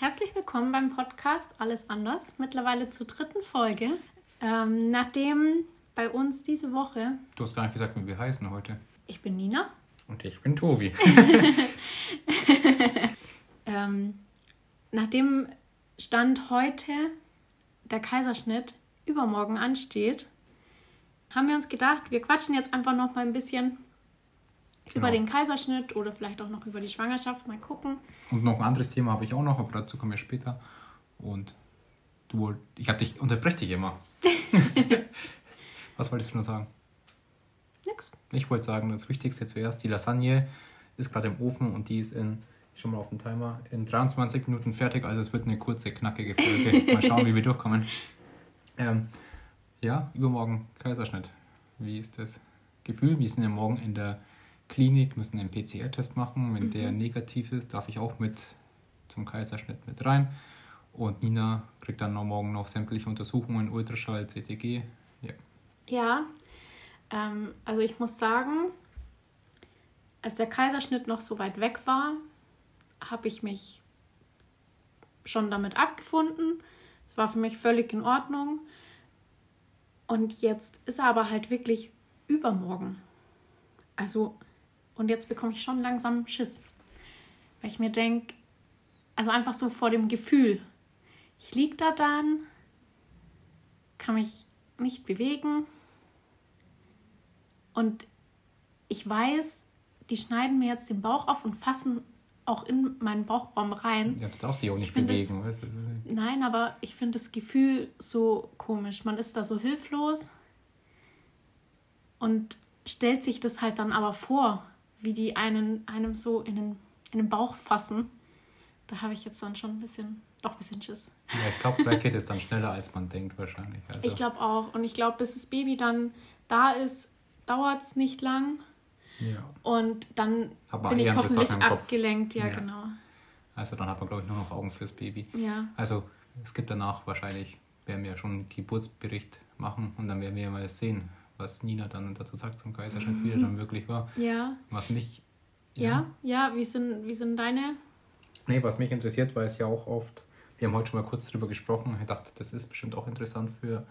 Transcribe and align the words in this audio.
Herzlich 0.00 0.34
willkommen 0.34 0.72
beim 0.72 0.96
Podcast 0.96 1.50
Alles 1.58 1.90
anders, 1.90 2.22
mittlerweile 2.38 2.88
zur 2.88 3.06
dritten 3.06 3.42
Folge. 3.42 3.90
Ähm, 4.40 4.88
nachdem 4.88 5.66
bei 5.94 6.08
uns 6.08 6.42
diese 6.42 6.72
Woche. 6.72 7.18
Du 7.36 7.44
hast 7.44 7.54
gar 7.54 7.64
nicht 7.64 7.74
gesagt, 7.74 7.94
wie 7.96 8.06
wir 8.06 8.16
heißen 8.16 8.48
heute. 8.50 8.80
Ich 9.06 9.20
bin 9.20 9.36
Nina. 9.36 9.68
Und 10.08 10.24
ich 10.24 10.40
bin 10.40 10.56
Tobi. 10.56 10.90
ähm, 13.66 14.18
nachdem 14.90 15.48
Stand 15.98 16.48
heute 16.48 16.92
der 17.84 18.00
Kaiserschnitt 18.00 18.76
übermorgen 19.04 19.58
ansteht, 19.58 20.30
haben 21.28 21.46
wir 21.46 21.56
uns 21.56 21.68
gedacht, 21.68 22.10
wir 22.10 22.22
quatschen 22.22 22.54
jetzt 22.54 22.72
einfach 22.72 22.96
noch 22.96 23.14
mal 23.14 23.26
ein 23.26 23.34
bisschen 23.34 23.76
genau. 24.92 25.06
über 25.06 25.16
den 25.16 25.26
Kaiserschnitt 25.26 25.96
oder 25.96 26.12
vielleicht 26.12 26.40
auch 26.42 26.48
noch 26.48 26.66
über 26.66 26.80
die 26.80 26.88
Schwangerschaft, 26.88 27.46
mal 27.46 27.58
gucken. 27.58 27.98
Und 28.30 28.44
noch 28.44 28.56
ein 28.56 28.62
anderes 28.62 28.90
Thema 28.90 29.12
habe 29.12 29.24
ich 29.24 29.34
auch 29.34 29.42
noch, 29.42 29.58
aber 29.58 29.80
dazu 29.80 29.96
kommen 29.96 30.12
wir 30.12 30.18
später. 30.18 30.60
Und 31.18 31.54
du, 32.28 32.54
ich 32.76 32.88
habe 32.88 32.98
dich, 32.98 33.20
unterbreche 33.20 33.58
dich 33.58 33.70
immer. 33.70 33.98
Was 35.96 36.10
wolltest 36.10 36.32
du 36.32 36.38
noch 36.38 36.44
sagen? 36.44 36.66
Nix. 37.86 38.12
Ich 38.32 38.50
wollte 38.50 38.64
sagen, 38.64 38.90
das 38.90 39.08
Wichtigste 39.08 39.46
zuerst, 39.46 39.82
die 39.82 39.88
Lasagne 39.88 40.48
ist 40.96 41.12
gerade 41.12 41.28
im 41.28 41.40
Ofen 41.40 41.74
und 41.74 41.88
die 41.88 42.00
ist 42.00 42.12
in, 42.12 42.42
schon 42.74 42.92
mal 42.92 42.98
auf 42.98 43.08
dem 43.08 43.18
Timer, 43.18 43.60
in 43.70 43.84
23 43.84 44.46
Minuten 44.46 44.72
fertig. 44.72 45.04
Also 45.04 45.20
es 45.20 45.32
wird 45.32 45.46
eine 45.46 45.58
kurze, 45.58 45.92
knackige 45.92 46.34
Folge. 46.34 46.92
mal 46.92 47.02
schauen, 47.02 47.26
wie 47.26 47.34
wir 47.34 47.42
durchkommen. 47.42 47.84
Ähm, 48.78 49.08
ja, 49.82 50.10
übermorgen 50.14 50.66
Kaiserschnitt. 50.78 51.30
Wie 51.78 51.98
ist 51.98 52.18
das 52.18 52.40
Gefühl? 52.84 53.18
Wir 53.18 53.28
sind 53.28 53.42
ja 53.42 53.48
morgen 53.48 53.78
in 53.78 53.94
der 53.94 54.20
Klinik, 54.70 55.16
müssen 55.16 55.38
einen 55.38 55.50
PCR-Test 55.50 56.16
machen. 56.16 56.54
Wenn 56.54 56.66
mhm. 56.66 56.70
der 56.70 56.92
negativ 56.92 57.52
ist, 57.52 57.74
darf 57.74 57.88
ich 57.88 57.98
auch 57.98 58.18
mit 58.18 58.40
zum 59.08 59.26
Kaiserschnitt 59.26 59.86
mit 59.86 60.04
rein. 60.06 60.28
Und 60.92 61.22
Nina 61.22 61.64
kriegt 61.80 62.00
dann 62.00 62.14
noch 62.14 62.24
morgen 62.24 62.52
noch 62.52 62.66
sämtliche 62.66 63.08
Untersuchungen, 63.08 63.70
Ultraschall, 63.70 64.26
CTG. 64.26 64.82
Ja. 65.22 65.32
Ja, 65.88 66.24
ähm, 67.10 67.54
also 67.64 67.80
ich 67.80 67.98
muss 67.98 68.18
sagen, 68.18 68.70
als 70.22 70.36
der 70.36 70.46
Kaiserschnitt 70.46 71.06
noch 71.06 71.20
so 71.20 71.38
weit 71.38 71.58
weg 71.58 71.80
war, 71.84 72.14
habe 73.04 73.28
ich 73.28 73.42
mich 73.42 73.82
schon 75.24 75.50
damit 75.50 75.76
abgefunden. 75.76 76.62
Es 77.06 77.16
war 77.16 77.28
für 77.28 77.38
mich 77.38 77.56
völlig 77.56 77.92
in 77.92 78.02
Ordnung. 78.02 78.60
Und 80.06 80.40
jetzt 80.42 80.80
ist 80.86 80.98
er 80.98 81.06
aber 81.06 81.30
halt 81.30 81.50
wirklich 81.50 81.90
übermorgen. 82.28 83.00
Also, 83.96 84.36
und 85.00 85.08
jetzt 85.08 85.30
bekomme 85.30 85.52
ich 85.52 85.62
schon 85.62 85.80
langsam 85.80 86.26
Schiss. 86.26 86.60
Weil 87.62 87.70
ich 87.70 87.78
mir 87.78 87.88
denke, 87.88 88.34
also 89.16 89.30
einfach 89.30 89.54
so 89.54 89.70
vor 89.70 89.88
dem 89.88 90.08
Gefühl. 90.08 90.60
Ich 91.38 91.54
liege 91.54 91.74
da 91.74 91.92
dann, 91.92 92.40
kann 93.96 94.16
mich 94.16 94.44
nicht 94.78 95.06
bewegen. 95.06 95.64
Und 97.72 98.06
ich 98.88 99.08
weiß, 99.08 99.64
die 100.10 100.18
schneiden 100.18 100.58
mir 100.58 100.68
jetzt 100.68 100.90
den 100.90 101.00
Bauch 101.00 101.28
auf 101.28 101.46
und 101.46 101.54
fassen 101.54 102.02
auch 102.44 102.66
in 102.66 102.96
meinen 102.98 103.24
Bauchraum 103.24 103.72
rein. 103.72 104.18
Ja, 104.18 104.28
du 104.28 104.36
darfst 104.36 104.62
dich 104.62 104.70
auch 104.70 104.76
nicht 104.76 104.92
bewegen. 104.92 105.42
Das, 105.44 105.62
weißt 105.62 105.62
du? 105.62 106.12
Nein, 106.12 106.42
aber 106.42 106.76
ich 106.82 106.94
finde 106.94 107.18
das 107.18 107.32
Gefühl 107.32 107.88
so 107.96 108.50
komisch. 108.58 109.06
Man 109.06 109.16
ist 109.16 109.34
da 109.34 109.44
so 109.44 109.58
hilflos 109.58 110.28
und 112.18 112.58
stellt 112.86 113.24
sich 113.24 113.40
das 113.40 113.62
halt 113.62 113.78
dann 113.78 113.92
aber 113.92 114.12
vor, 114.12 114.69
wie 115.00 115.12
die 115.12 115.36
einen, 115.36 115.86
einem 115.86 116.14
so 116.14 116.42
in 116.42 116.56
den, 116.56 116.76
in 117.12 117.18
den 117.18 117.28
Bauch 117.28 117.54
fassen. 117.56 118.10
Da 118.86 119.02
habe 119.02 119.14
ich 119.14 119.24
jetzt 119.24 119.42
dann 119.42 119.56
schon 119.56 119.70
ein 119.70 119.80
bisschen, 119.80 120.22
doch 120.42 120.52
ein 120.52 120.58
bisschen 120.58 120.82
Schiss. 120.82 121.10
Ja, 121.32 121.48
ich 121.48 121.58
glaube, 121.60 121.82
vielleicht 121.82 122.02
geht 122.02 122.14
es 122.14 122.24
dann 122.24 122.40
schneller, 122.40 122.72
als 122.72 122.94
man 122.94 123.08
denkt 123.08 123.38
wahrscheinlich. 123.38 123.82
Also. 123.88 124.00
Ich 124.06 124.14
glaube 124.14 124.40
auch. 124.40 124.74
Und 124.74 124.84
ich 124.84 124.94
glaube, 124.94 125.18
bis 125.18 125.34
das 125.34 125.46
Baby 125.46 125.76
dann 125.76 126.12
da 126.48 126.72
ist, 126.72 127.10
dauert 127.46 127.82
es 127.82 127.96
nicht 127.96 128.20
lang. 128.20 128.58
Ja. 129.20 129.44
Und 129.62 130.06
dann 130.14 130.50
bin 130.88 130.98
ich 130.98 131.14
hoffentlich 131.14 131.50
abgelenkt, 131.50 132.34
ja, 132.34 132.46
ja, 132.46 132.54
genau. 132.54 132.84
Also 133.54 133.76
dann 133.76 133.88
hat 133.88 134.00
man, 134.00 134.08
glaube 134.08 134.22
ich, 134.22 134.28
nur 134.28 134.38
noch 134.38 134.50
Augen 134.50 134.72
fürs 134.72 134.92
Baby. 134.92 135.26
Ja. 135.34 135.68
Also 135.76 136.04
es 136.42 136.54
gibt 136.54 136.70
danach 136.70 137.06
wahrscheinlich, 137.06 137.58
werden 137.86 138.04
wir 138.04 138.16
schon 138.16 138.30
einen 138.30 138.48
Geburtsbericht 138.48 139.38
machen 139.58 139.92
und 139.98 140.08
dann 140.08 140.20
werden 140.20 140.36
wir 140.36 140.50
mal 140.50 140.66
sehen, 140.68 141.10
was 141.40 141.62
Nina 141.62 141.88
dann 141.88 142.14
dazu 142.14 142.36
sagt 142.36 142.60
zum 142.60 142.72
Kaiserschnitt, 142.72 143.16
wie 143.24 143.32
er 143.32 143.38
dann 143.38 143.58
wirklich 143.58 143.88
war. 143.88 144.10
Ja. 144.16 144.56
Was 144.70 144.90
mich. 144.90 145.22
Ja, 145.74 146.06
ja, 146.22 146.50
ja 146.50 146.52
wie, 146.56 146.64
sind, 146.64 147.06
wie 147.06 147.14
sind 147.14 147.36
deine? 147.36 147.76
Nee, 148.46 148.62
was 148.62 148.78
mich 148.78 148.90
interessiert, 148.90 149.34
weil 149.34 149.46
es 149.46 149.58
ja 149.58 149.66
auch 149.66 149.86
oft, 149.86 150.22
wir 150.58 150.68
haben 150.68 150.74
heute 150.74 150.90
schon 150.90 151.00
mal 151.00 151.08
kurz 151.08 151.30
drüber 151.30 151.46
gesprochen, 151.48 151.96
ich 152.00 152.06
dachte, 152.06 152.32
das 152.36 152.52
ist 152.52 152.68
bestimmt 152.68 152.94
auch 152.94 153.06
interessant 153.06 153.50
für 153.60 153.86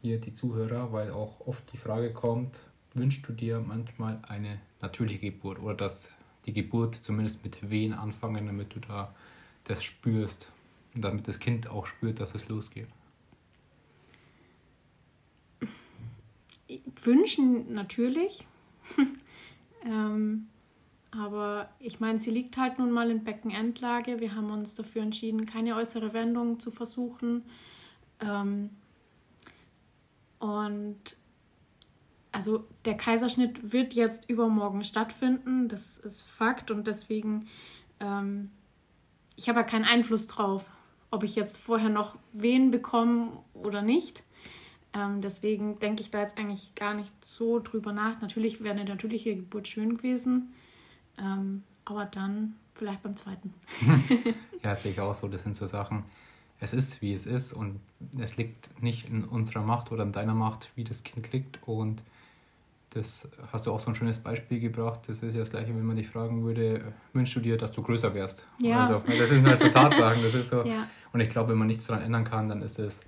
hier 0.00 0.20
die 0.20 0.32
Zuhörer, 0.32 0.92
weil 0.92 1.10
auch 1.10 1.46
oft 1.46 1.72
die 1.72 1.76
Frage 1.76 2.12
kommt, 2.12 2.60
wünschst 2.94 3.26
du 3.26 3.32
dir 3.32 3.60
manchmal 3.60 4.20
eine 4.28 4.60
natürliche 4.80 5.30
Geburt 5.30 5.58
oder 5.58 5.74
dass 5.74 6.10
die 6.46 6.52
Geburt 6.52 6.94
zumindest 6.94 7.42
mit 7.44 7.68
Wehen 7.68 7.92
anfangen, 7.92 8.46
damit 8.46 8.74
du 8.74 8.80
da 8.80 9.12
das 9.64 9.82
spürst 9.82 10.48
und 10.94 11.02
damit 11.02 11.28
das 11.28 11.38
Kind 11.38 11.68
auch 11.68 11.86
spürt, 11.86 12.20
dass 12.20 12.34
es 12.34 12.48
losgeht? 12.48 12.88
Wünschen 17.02 17.72
natürlich. 17.74 18.46
ähm, 19.84 20.48
aber 21.10 21.70
ich 21.78 22.00
meine, 22.00 22.20
sie 22.20 22.30
liegt 22.30 22.56
halt 22.56 22.78
nun 22.78 22.90
mal 22.90 23.10
in 23.10 23.24
Beckenendlage. 23.24 24.20
Wir 24.20 24.34
haben 24.34 24.50
uns 24.50 24.74
dafür 24.74 25.02
entschieden, 25.02 25.46
keine 25.46 25.74
äußere 25.76 26.12
Wendung 26.12 26.60
zu 26.60 26.70
versuchen. 26.70 27.44
Ähm, 28.20 28.70
und 30.38 31.16
also 32.30 32.64
der 32.84 32.96
Kaiserschnitt 32.96 33.72
wird 33.72 33.94
jetzt 33.94 34.28
übermorgen 34.28 34.84
stattfinden, 34.84 35.68
das 35.68 35.98
ist 35.98 36.24
Fakt 36.24 36.70
und 36.70 36.86
deswegen, 36.86 37.48
ähm, 38.00 38.50
ich 39.34 39.48
habe 39.48 39.60
ja 39.60 39.64
keinen 39.64 39.84
Einfluss 39.84 40.26
drauf, 40.26 40.66
ob 41.10 41.24
ich 41.24 41.34
jetzt 41.36 41.56
vorher 41.56 41.88
noch 41.88 42.18
Wehen 42.32 42.70
bekomme 42.70 43.32
oder 43.54 43.82
nicht. 43.82 44.24
Ähm, 44.94 45.20
deswegen 45.20 45.78
denke 45.78 46.02
ich 46.02 46.10
da 46.10 46.20
jetzt 46.20 46.38
eigentlich 46.38 46.74
gar 46.74 46.94
nicht 46.94 47.12
so 47.24 47.60
drüber 47.60 47.92
nach. 47.92 48.20
Natürlich 48.20 48.62
wäre 48.62 48.74
eine 48.74 48.84
natürliche 48.84 49.36
Geburt 49.36 49.68
schön 49.68 49.96
gewesen, 49.98 50.54
ähm, 51.18 51.62
aber 51.84 52.06
dann 52.06 52.54
vielleicht 52.74 53.02
beim 53.02 53.16
zweiten. 53.16 53.52
ja, 54.62 54.74
sehe 54.74 54.92
ich 54.92 55.00
auch 55.00 55.14
so. 55.14 55.28
Das 55.28 55.42
sind 55.42 55.56
so 55.56 55.66
Sachen. 55.66 56.04
Es 56.60 56.72
ist, 56.72 57.02
wie 57.02 57.12
es 57.12 57.26
ist 57.26 57.52
und 57.52 57.80
es 58.18 58.36
liegt 58.36 58.82
nicht 58.82 59.08
in 59.08 59.24
unserer 59.24 59.62
Macht 59.62 59.92
oder 59.92 60.02
in 60.02 60.12
deiner 60.12 60.34
Macht, 60.34 60.70
wie 60.74 60.84
das 60.84 61.04
Kind 61.04 61.32
liegt 61.32 61.60
und 61.66 62.02
das 62.90 63.28
hast 63.52 63.66
du 63.66 63.72
auch 63.72 63.80
so 63.80 63.90
ein 63.90 63.94
schönes 63.94 64.18
Beispiel 64.18 64.60
gebracht. 64.60 65.00
Das 65.06 65.22
ist 65.22 65.34
ja 65.34 65.40
das 65.40 65.50
Gleiche, 65.50 65.68
wenn 65.68 65.84
man 65.84 65.96
dich 65.96 66.08
fragen 66.08 66.42
würde, 66.44 66.92
wünschst 67.12 67.36
du 67.36 67.40
dir, 67.40 67.58
dass 67.58 67.72
du 67.72 67.82
größer 67.82 68.14
wärst? 68.14 68.44
Ja. 68.58 68.84
Also, 68.84 69.02
das 69.06 69.28
sind 69.28 69.46
halt 69.46 69.60
so 69.60 69.68
Tatsachen. 69.68 70.22
Das 70.22 70.34
ist 70.34 70.50
so. 70.50 70.62
Ja. 70.68 70.88
Und 71.12 71.20
ich 71.20 71.28
glaube, 71.30 71.50
wenn 71.50 71.58
man 71.58 71.66
nichts 71.66 71.86
daran 71.86 72.02
ändern 72.02 72.24
kann, 72.24 72.48
dann 72.48 72.62
ist 72.62 72.78
es 72.78 73.00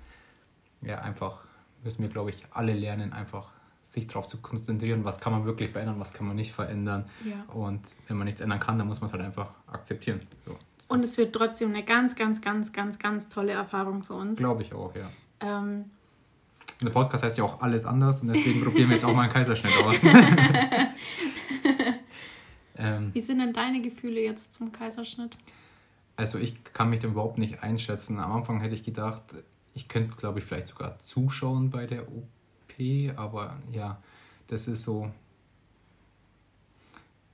ja 0.81 0.99
einfach, 0.99 1.43
müssen 1.83 2.01
wir, 2.01 2.09
glaube 2.09 2.29
ich, 2.29 2.43
alle 2.51 2.73
lernen, 2.73 3.13
einfach 3.13 3.49
sich 3.89 4.07
darauf 4.07 4.27
zu 4.27 4.37
konzentrieren, 4.37 5.03
was 5.03 5.19
kann 5.19 5.33
man 5.33 5.45
wirklich 5.45 5.69
verändern, 5.69 5.99
was 5.99 6.13
kann 6.13 6.25
man 6.25 6.37
nicht 6.37 6.53
verändern. 6.53 7.09
Ja. 7.25 7.53
Und 7.53 7.81
wenn 8.07 8.17
man 8.17 8.25
nichts 8.25 8.39
ändern 8.39 8.59
kann, 8.59 8.77
dann 8.77 8.87
muss 8.87 9.01
man 9.01 9.09
es 9.09 9.13
halt 9.13 9.23
einfach 9.23 9.49
akzeptieren. 9.67 10.21
So. 10.45 10.55
Und 10.87 11.03
es 11.03 11.17
wird 11.17 11.35
trotzdem 11.35 11.69
eine 11.69 11.83
ganz, 11.83 12.15
ganz, 12.15 12.41
ganz, 12.41 12.71
ganz, 12.71 12.99
ganz 12.99 13.27
tolle 13.27 13.51
Erfahrung 13.51 14.03
für 14.03 14.13
uns. 14.13 14.37
Glaube 14.37 14.61
ich 14.61 14.73
auch, 14.73 14.95
ja. 14.95 15.09
Ähm, 15.41 15.85
der 16.81 16.89
Podcast 16.89 17.23
heißt 17.23 17.37
ja 17.37 17.43
auch 17.43 17.61
alles 17.61 17.85
anders 17.85 18.21
und 18.21 18.29
deswegen 18.29 18.61
probieren 18.63 18.89
wir 18.89 18.95
jetzt 18.95 19.05
auch 19.05 19.13
mal 19.13 19.23
einen 19.23 19.33
Kaiserschnitt 19.33 19.73
aus. 19.83 20.01
ähm, 22.77 23.09
Wie 23.13 23.19
sind 23.19 23.39
denn 23.39 23.53
deine 23.53 23.81
Gefühle 23.81 24.21
jetzt 24.21 24.53
zum 24.53 24.71
Kaiserschnitt? 24.71 25.37
Also 26.15 26.39
ich 26.39 26.63
kann 26.73 26.89
mich 26.89 26.99
da 26.99 27.07
überhaupt 27.07 27.37
nicht 27.37 27.63
einschätzen. 27.63 28.19
Am 28.19 28.31
Anfang 28.31 28.61
hätte 28.61 28.75
ich 28.75 28.83
gedacht, 28.83 29.21
ich 29.73 29.87
könnte, 29.87 30.15
glaube 30.17 30.39
ich, 30.39 30.45
vielleicht 30.45 30.67
sogar 30.67 30.99
zuschauen 31.03 31.69
bei 31.69 31.85
der 31.85 32.07
OP, 32.07 33.15
aber 33.15 33.57
ja, 33.71 34.01
das 34.47 34.67
ist 34.67 34.83
so, 34.83 35.11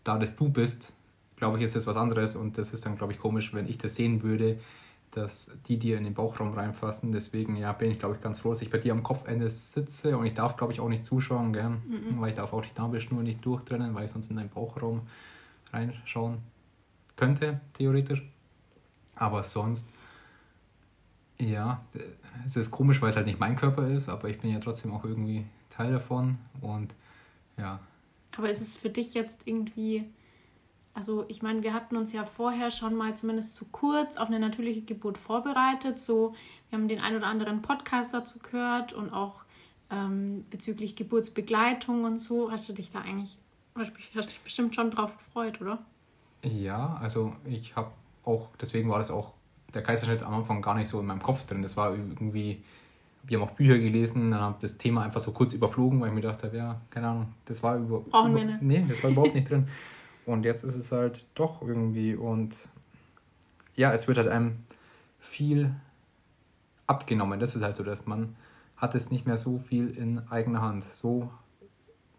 da 0.04 0.18
das 0.18 0.36
du 0.36 0.50
bist, 0.50 0.94
glaube 1.36 1.58
ich, 1.58 1.64
ist 1.64 1.76
das 1.76 1.88
was 1.88 1.98
anderes 1.98 2.36
und 2.36 2.58
das 2.58 2.74
ist 2.74 2.86
dann, 2.86 2.98
glaube 2.98 3.14
ich, 3.14 3.20
komisch, 3.20 3.54
wenn 3.54 3.68
ich 3.68 3.78
das 3.78 3.96
sehen 3.96 4.24
würde, 4.24 4.58
dass 5.12 5.52
die 5.68 5.78
dir 5.78 5.98
in 5.98 6.04
den 6.04 6.14
Bauchraum 6.14 6.54
reinfassen. 6.54 7.12
Deswegen 7.12 7.56
ja, 7.56 7.72
bin 7.72 7.92
ich, 7.92 8.00
glaube 8.00 8.16
ich, 8.16 8.22
ganz 8.22 8.40
froh, 8.40 8.50
dass 8.50 8.62
ich 8.62 8.70
bei 8.70 8.78
dir 8.78 8.92
am 8.92 9.04
Kopfende 9.04 9.50
sitze 9.50 10.18
und 10.18 10.26
ich 10.26 10.34
darf, 10.34 10.58
glaube 10.58 10.74
ich, 10.74 10.80
auch 10.80 10.90
nicht 10.90 11.06
zuschauen, 11.06 11.54
gell? 11.54 11.70
Mhm. 11.70 12.20
weil 12.20 12.30
ich 12.30 12.36
darf 12.36 12.54
auch 12.54 12.64
die 12.64 12.78
Nabelschnur 12.78 13.24
nicht 13.24 13.44
durchtrennen, 13.46 13.96
weil 13.96 14.06
ich 14.06 14.12
sonst 14.12 14.30
in 14.30 14.38
deinen 14.38 14.50
Bauchraum 14.50 15.02
reinschauen 15.72 16.40
könnte, 17.16 17.62
theoretisch. 17.74 18.24
Aber 19.16 19.44
sonst, 19.44 19.90
ja, 21.40 21.84
es 22.46 22.56
ist 22.56 22.72
komisch, 22.72 23.02
weil 23.02 23.10
es 23.10 23.16
halt 23.16 23.28
nicht 23.28 23.40
mein 23.40 23.56
Körper 23.56 23.88
ist, 23.88 24.10
aber 24.10 24.30
ich 24.30 24.40
bin 24.40 24.52
ja 24.52 24.60
trotzdem 24.60 24.94
auch 24.94 25.04
irgendwie 25.04 25.46
Teil 25.70 25.92
davon 25.92 26.38
und 26.62 26.94
ja. 27.58 27.80
Aber 28.38 28.50
ist 28.50 28.62
es 28.62 28.76
für 28.76 28.90
dich 28.90 29.14
jetzt 29.14 29.48
irgendwie 29.48 30.06
also 30.98 31.26
ich 31.28 31.44
meine, 31.44 31.62
wir 31.62 31.76
hatten 31.76 31.96
uns 31.96 32.12
ja 32.12 32.26
vorher 32.26 32.72
schon 32.72 32.96
mal 32.96 33.16
zumindest 33.16 33.54
zu 33.54 33.66
kurz 33.66 34.18
auf 34.18 34.30
eine 34.30 34.40
natürliche 34.40 34.82
Geburt 34.82 35.20
vorbereitet. 35.20 36.00
So, 36.00 36.34
wir 36.70 36.80
haben 36.80 36.88
den 36.88 37.00
ein 37.00 37.16
oder 37.16 37.28
anderen 37.28 37.62
Podcast 37.62 38.16
dazu 38.16 38.40
gehört 38.40 38.94
und 38.94 39.14
auch 39.14 39.42
ähm, 39.92 40.44
bezüglich 40.50 40.96
Geburtsbegleitung 40.96 42.04
und 42.04 42.18
so. 42.18 42.50
Hast 42.50 42.68
du 42.68 42.74
dich 42.74 42.90
da 42.90 43.02
eigentlich, 43.02 43.38
hast 43.76 43.92
du 43.94 44.22
dich 44.22 44.40
bestimmt 44.40 44.74
schon 44.74 44.90
drauf 44.90 45.16
gefreut, 45.16 45.62
oder? 45.62 45.86
Ja, 46.44 46.98
also 47.00 47.36
ich 47.46 47.76
habe 47.76 47.92
auch, 48.24 48.50
deswegen 48.60 48.90
war 48.90 48.98
das 48.98 49.12
auch 49.12 49.34
der 49.74 49.84
Kaiserschnitt 49.84 50.24
am 50.24 50.34
Anfang 50.34 50.62
gar 50.62 50.76
nicht 50.76 50.88
so 50.88 51.00
in 51.00 51.06
meinem 51.06 51.22
Kopf 51.22 51.46
drin. 51.46 51.62
Das 51.62 51.78
war 51.78 51.92
irgendwie, 51.92 52.62
wir 53.24 53.40
haben 53.40 53.48
auch 53.48 53.54
Bücher 53.54 53.78
gelesen, 53.78 54.32
dann 54.32 54.42
habe 54.42 54.58
das 54.62 54.78
Thema 54.78 55.04
einfach 55.04 55.20
so 55.20 55.32
kurz 55.32 55.54
überflogen, 55.54 56.00
weil 56.02 56.10
ich 56.10 56.16
mir 56.16 56.22
dachte, 56.22 56.52
ja, 56.54 56.80
keine 56.90 57.08
Ahnung, 57.08 57.34
das 57.46 57.62
war 57.64 57.78
über, 57.78 58.00
Brauchen 58.02 58.32
über, 58.32 58.40
wir 58.40 58.46
nicht. 58.46 58.62
Nee, 58.62 58.86
das 58.88 59.04
war 59.04 59.12
überhaupt 59.12 59.36
nicht 59.36 59.50
drin. 59.50 59.68
Und 60.26 60.44
jetzt 60.44 60.64
ist 60.64 60.76
es 60.76 60.92
halt 60.92 61.26
doch 61.36 61.62
irgendwie 61.62 62.16
und 62.16 62.68
ja, 63.76 63.94
es 63.94 64.08
wird 64.08 64.18
halt 64.18 64.28
einem 64.28 64.58
viel 65.20 65.74
abgenommen. 66.86 67.40
Das 67.40 67.56
ist 67.56 67.64
halt 67.64 67.78
so, 67.78 67.84
dass 67.84 68.06
man 68.06 68.36
hat 68.78 68.96
es 68.96 69.12
nicht 69.12 69.26
mehr 69.26 69.38
so 69.38 69.58
viel 69.58 69.90
in 69.90 70.20
eigener 70.30 70.62
Hand. 70.62 70.84
So 70.84 71.30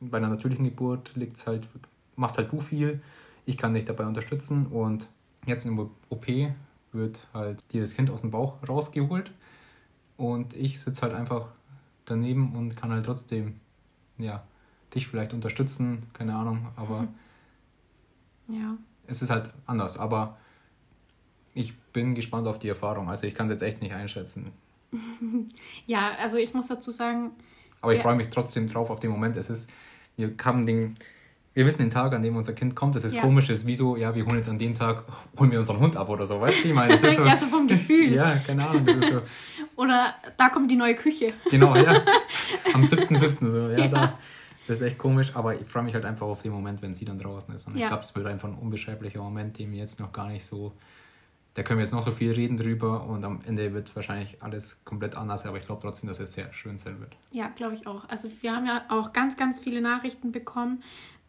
bei 0.00 0.19
einer 0.19 0.29
natürlichen 0.29 0.65
Geburt 0.65 1.12
liegt's 1.15 1.47
halt, 1.47 1.69
machst 2.17 2.39
halt 2.39 2.53
du 2.53 2.61
viel, 2.61 3.00
ich 3.47 3.56
kann 3.56 3.75
dich 3.75 3.85
dabei 3.85 4.06
unterstützen 4.06 4.67
und 4.67 5.09
jetzt 5.47 5.65
im 5.67 5.79
OP 5.79 6.27
wird 6.93 7.26
halt 7.35 7.73
dir 7.73 7.81
das 7.81 7.94
Kind 7.94 8.11
aus 8.11 8.23
dem 8.23 8.31
Bauch 8.31 8.56
rausgeholt 8.69 9.31
und 10.17 10.55
ich 10.55 10.81
sitze 10.81 11.02
halt 11.02 11.14
einfach 11.14 11.49
daneben 12.05 12.55
und 12.56 12.76
kann 12.76 12.90
halt 12.90 13.06
trotzdem 13.06 13.61
ja 14.17 14.43
dich 14.94 15.06
vielleicht 15.06 15.35
unterstützen, 15.35 16.05
keine 16.12 16.35
Ahnung, 16.35 16.69
aber 16.76 17.02
mhm 17.02 17.14
ja. 18.49 18.76
Es 19.06 19.23
ist 19.23 19.31
halt 19.31 19.50
anders, 19.67 19.99
aber 19.99 20.37
ich 21.55 21.76
bin 21.93 22.14
gespannt 22.14 22.46
auf 22.46 22.58
die 22.58 22.69
Erfahrung. 22.69 23.08
Also 23.08 23.26
ich 23.26 23.35
kann 23.35 23.46
es 23.46 23.52
jetzt 23.52 23.62
echt 23.62 23.81
nicht 23.81 23.93
einschätzen. 23.93 24.52
ja, 25.87 26.12
also 26.19 26.38
ich 26.38 26.55
muss 26.55 26.69
dazu 26.69 26.90
sagen. 26.90 27.32
Aber 27.81 27.94
ich 27.94 28.00
freue 28.00 28.17
mich 28.17 28.31
trotzdem 28.31 28.67
drauf 28.67 28.90
auf 28.90 29.00
den 29.00 29.11
Moment. 29.11 29.37
Es 29.37 29.50
ist, 29.50 29.70
wir 30.17 30.35
haben 30.43 30.67
den, 30.67 30.96
wir 31.58 31.66
wissen 31.66 31.82
den 31.82 31.90
Tag, 31.90 32.12
an 32.12 32.22
dem 32.22 32.37
unser 32.37 32.52
Kind 32.52 32.76
kommt. 32.76 32.94
Das 32.94 33.02
ist 33.02 33.14
ja. 33.14 33.20
komisch, 33.20 33.49
das 33.49 33.58
ist 33.58 33.66
wie 33.66 33.75
so, 33.75 33.96
ja, 33.96 34.14
wir 34.14 34.25
holen 34.25 34.37
jetzt 34.37 34.49
an 34.49 34.60
dem 34.60 34.76
Tag, 34.76 35.02
holen 35.37 35.50
wir 35.50 35.58
unseren 35.58 35.81
Hund 35.81 35.96
ab 35.96 36.08
oder 36.08 36.25
so, 36.25 36.40
weißt 36.40 36.62
du? 36.62 36.69
Ich 36.69 36.75
meine, 36.75 36.93
das 36.93 37.02
ist 37.02 37.16
so, 37.16 37.25
ja, 37.25 37.37
so 37.37 37.46
vom 37.49 37.66
Gefühl. 37.66 38.12
Ja, 38.12 38.37
keine 38.37 38.64
Ahnung. 38.64 38.87
So. 38.87 39.22
oder 39.82 40.14
da 40.37 40.50
kommt 40.50 40.70
die 40.70 40.76
neue 40.76 40.94
Küche. 40.94 41.32
Genau, 41.50 41.75
ja. 41.75 42.00
Am 42.75 42.82
7.7. 42.82 43.50
so, 43.50 43.70
ja, 43.70 43.78
ja. 43.78 43.88
da. 43.88 44.19
Das 44.69 44.76
ist 44.76 44.87
echt 44.87 44.99
komisch, 44.99 45.34
aber 45.34 45.60
ich 45.60 45.66
freue 45.66 45.82
mich 45.82 45.94
halt 45.94 46.05
einfach 46.05 46.28
auf 46.28 46.43
den 46.43 46.52
Moment, 46.52 46.81
wenn 46.81 46.94
sie 46.94 47.05
dann 47.05 47.19
draußen 47.19 47.52
ist. 47.52 47.66
Und 47.66 47.76
ja. 47.76 47.87
ich 47.87 47.88
glaube, 47.88 48.04
es 48.04 48.14
wird 48.14 48.26
einfach 48.28 48.49
ein 48.49 48.54
unbeschreiblicher 48.54 49.20
Moment, 49.20 49.58
den 49.58 49.72
wir 49.72 49.81
jetzt 49.81 49.99
noch 49.99 50.12
gar 50.12 50.28
nicht 50.28 50.46
so. 50.46 50.72
Da 51.54 51.64
können 51.64 51.81
wir 51.81 51.82
jetzt 51.82 51.93
noch 51.93 52.02
so 52.02 52.12
viel 52.12 52.31
reden 52.31 52.56
drüber 52.56 53.04
und 53.04 53.25
am 53.25 53.40
Ende 53.44 53.75
wird 53.75 53.96
wahrscheinlich 53.96 54.40
alles 54.40 54.84
komplett 54.84 55.16
anders, 55.16 55.44
aber 55.44 55.58
ich 55.58 55.64
glaube 55.64 55.82
trotzdem, 55.82 56.06
dass 56.06 56.20
es 56.20 56.34
sehr 56.34 56.52
schön 56.52 56.78
sein 56.78 57.00
wird. 57.00 57.16
Ja, 57.32 57.49
glaube 57.49 57.75
ich 57.75 57.84
auch. 57.84 58.08
Also 58.08 58.28
wir 58.43 58.54
haben 58.54 58.64
ja 58.64 58.84
auch 58.90 59.12
ganz, 59.12 59.37
ganz 59.37 59.58
viele 59.58 59.81
Nachrichten 59.81 60.31
bekommen 60.31 60.84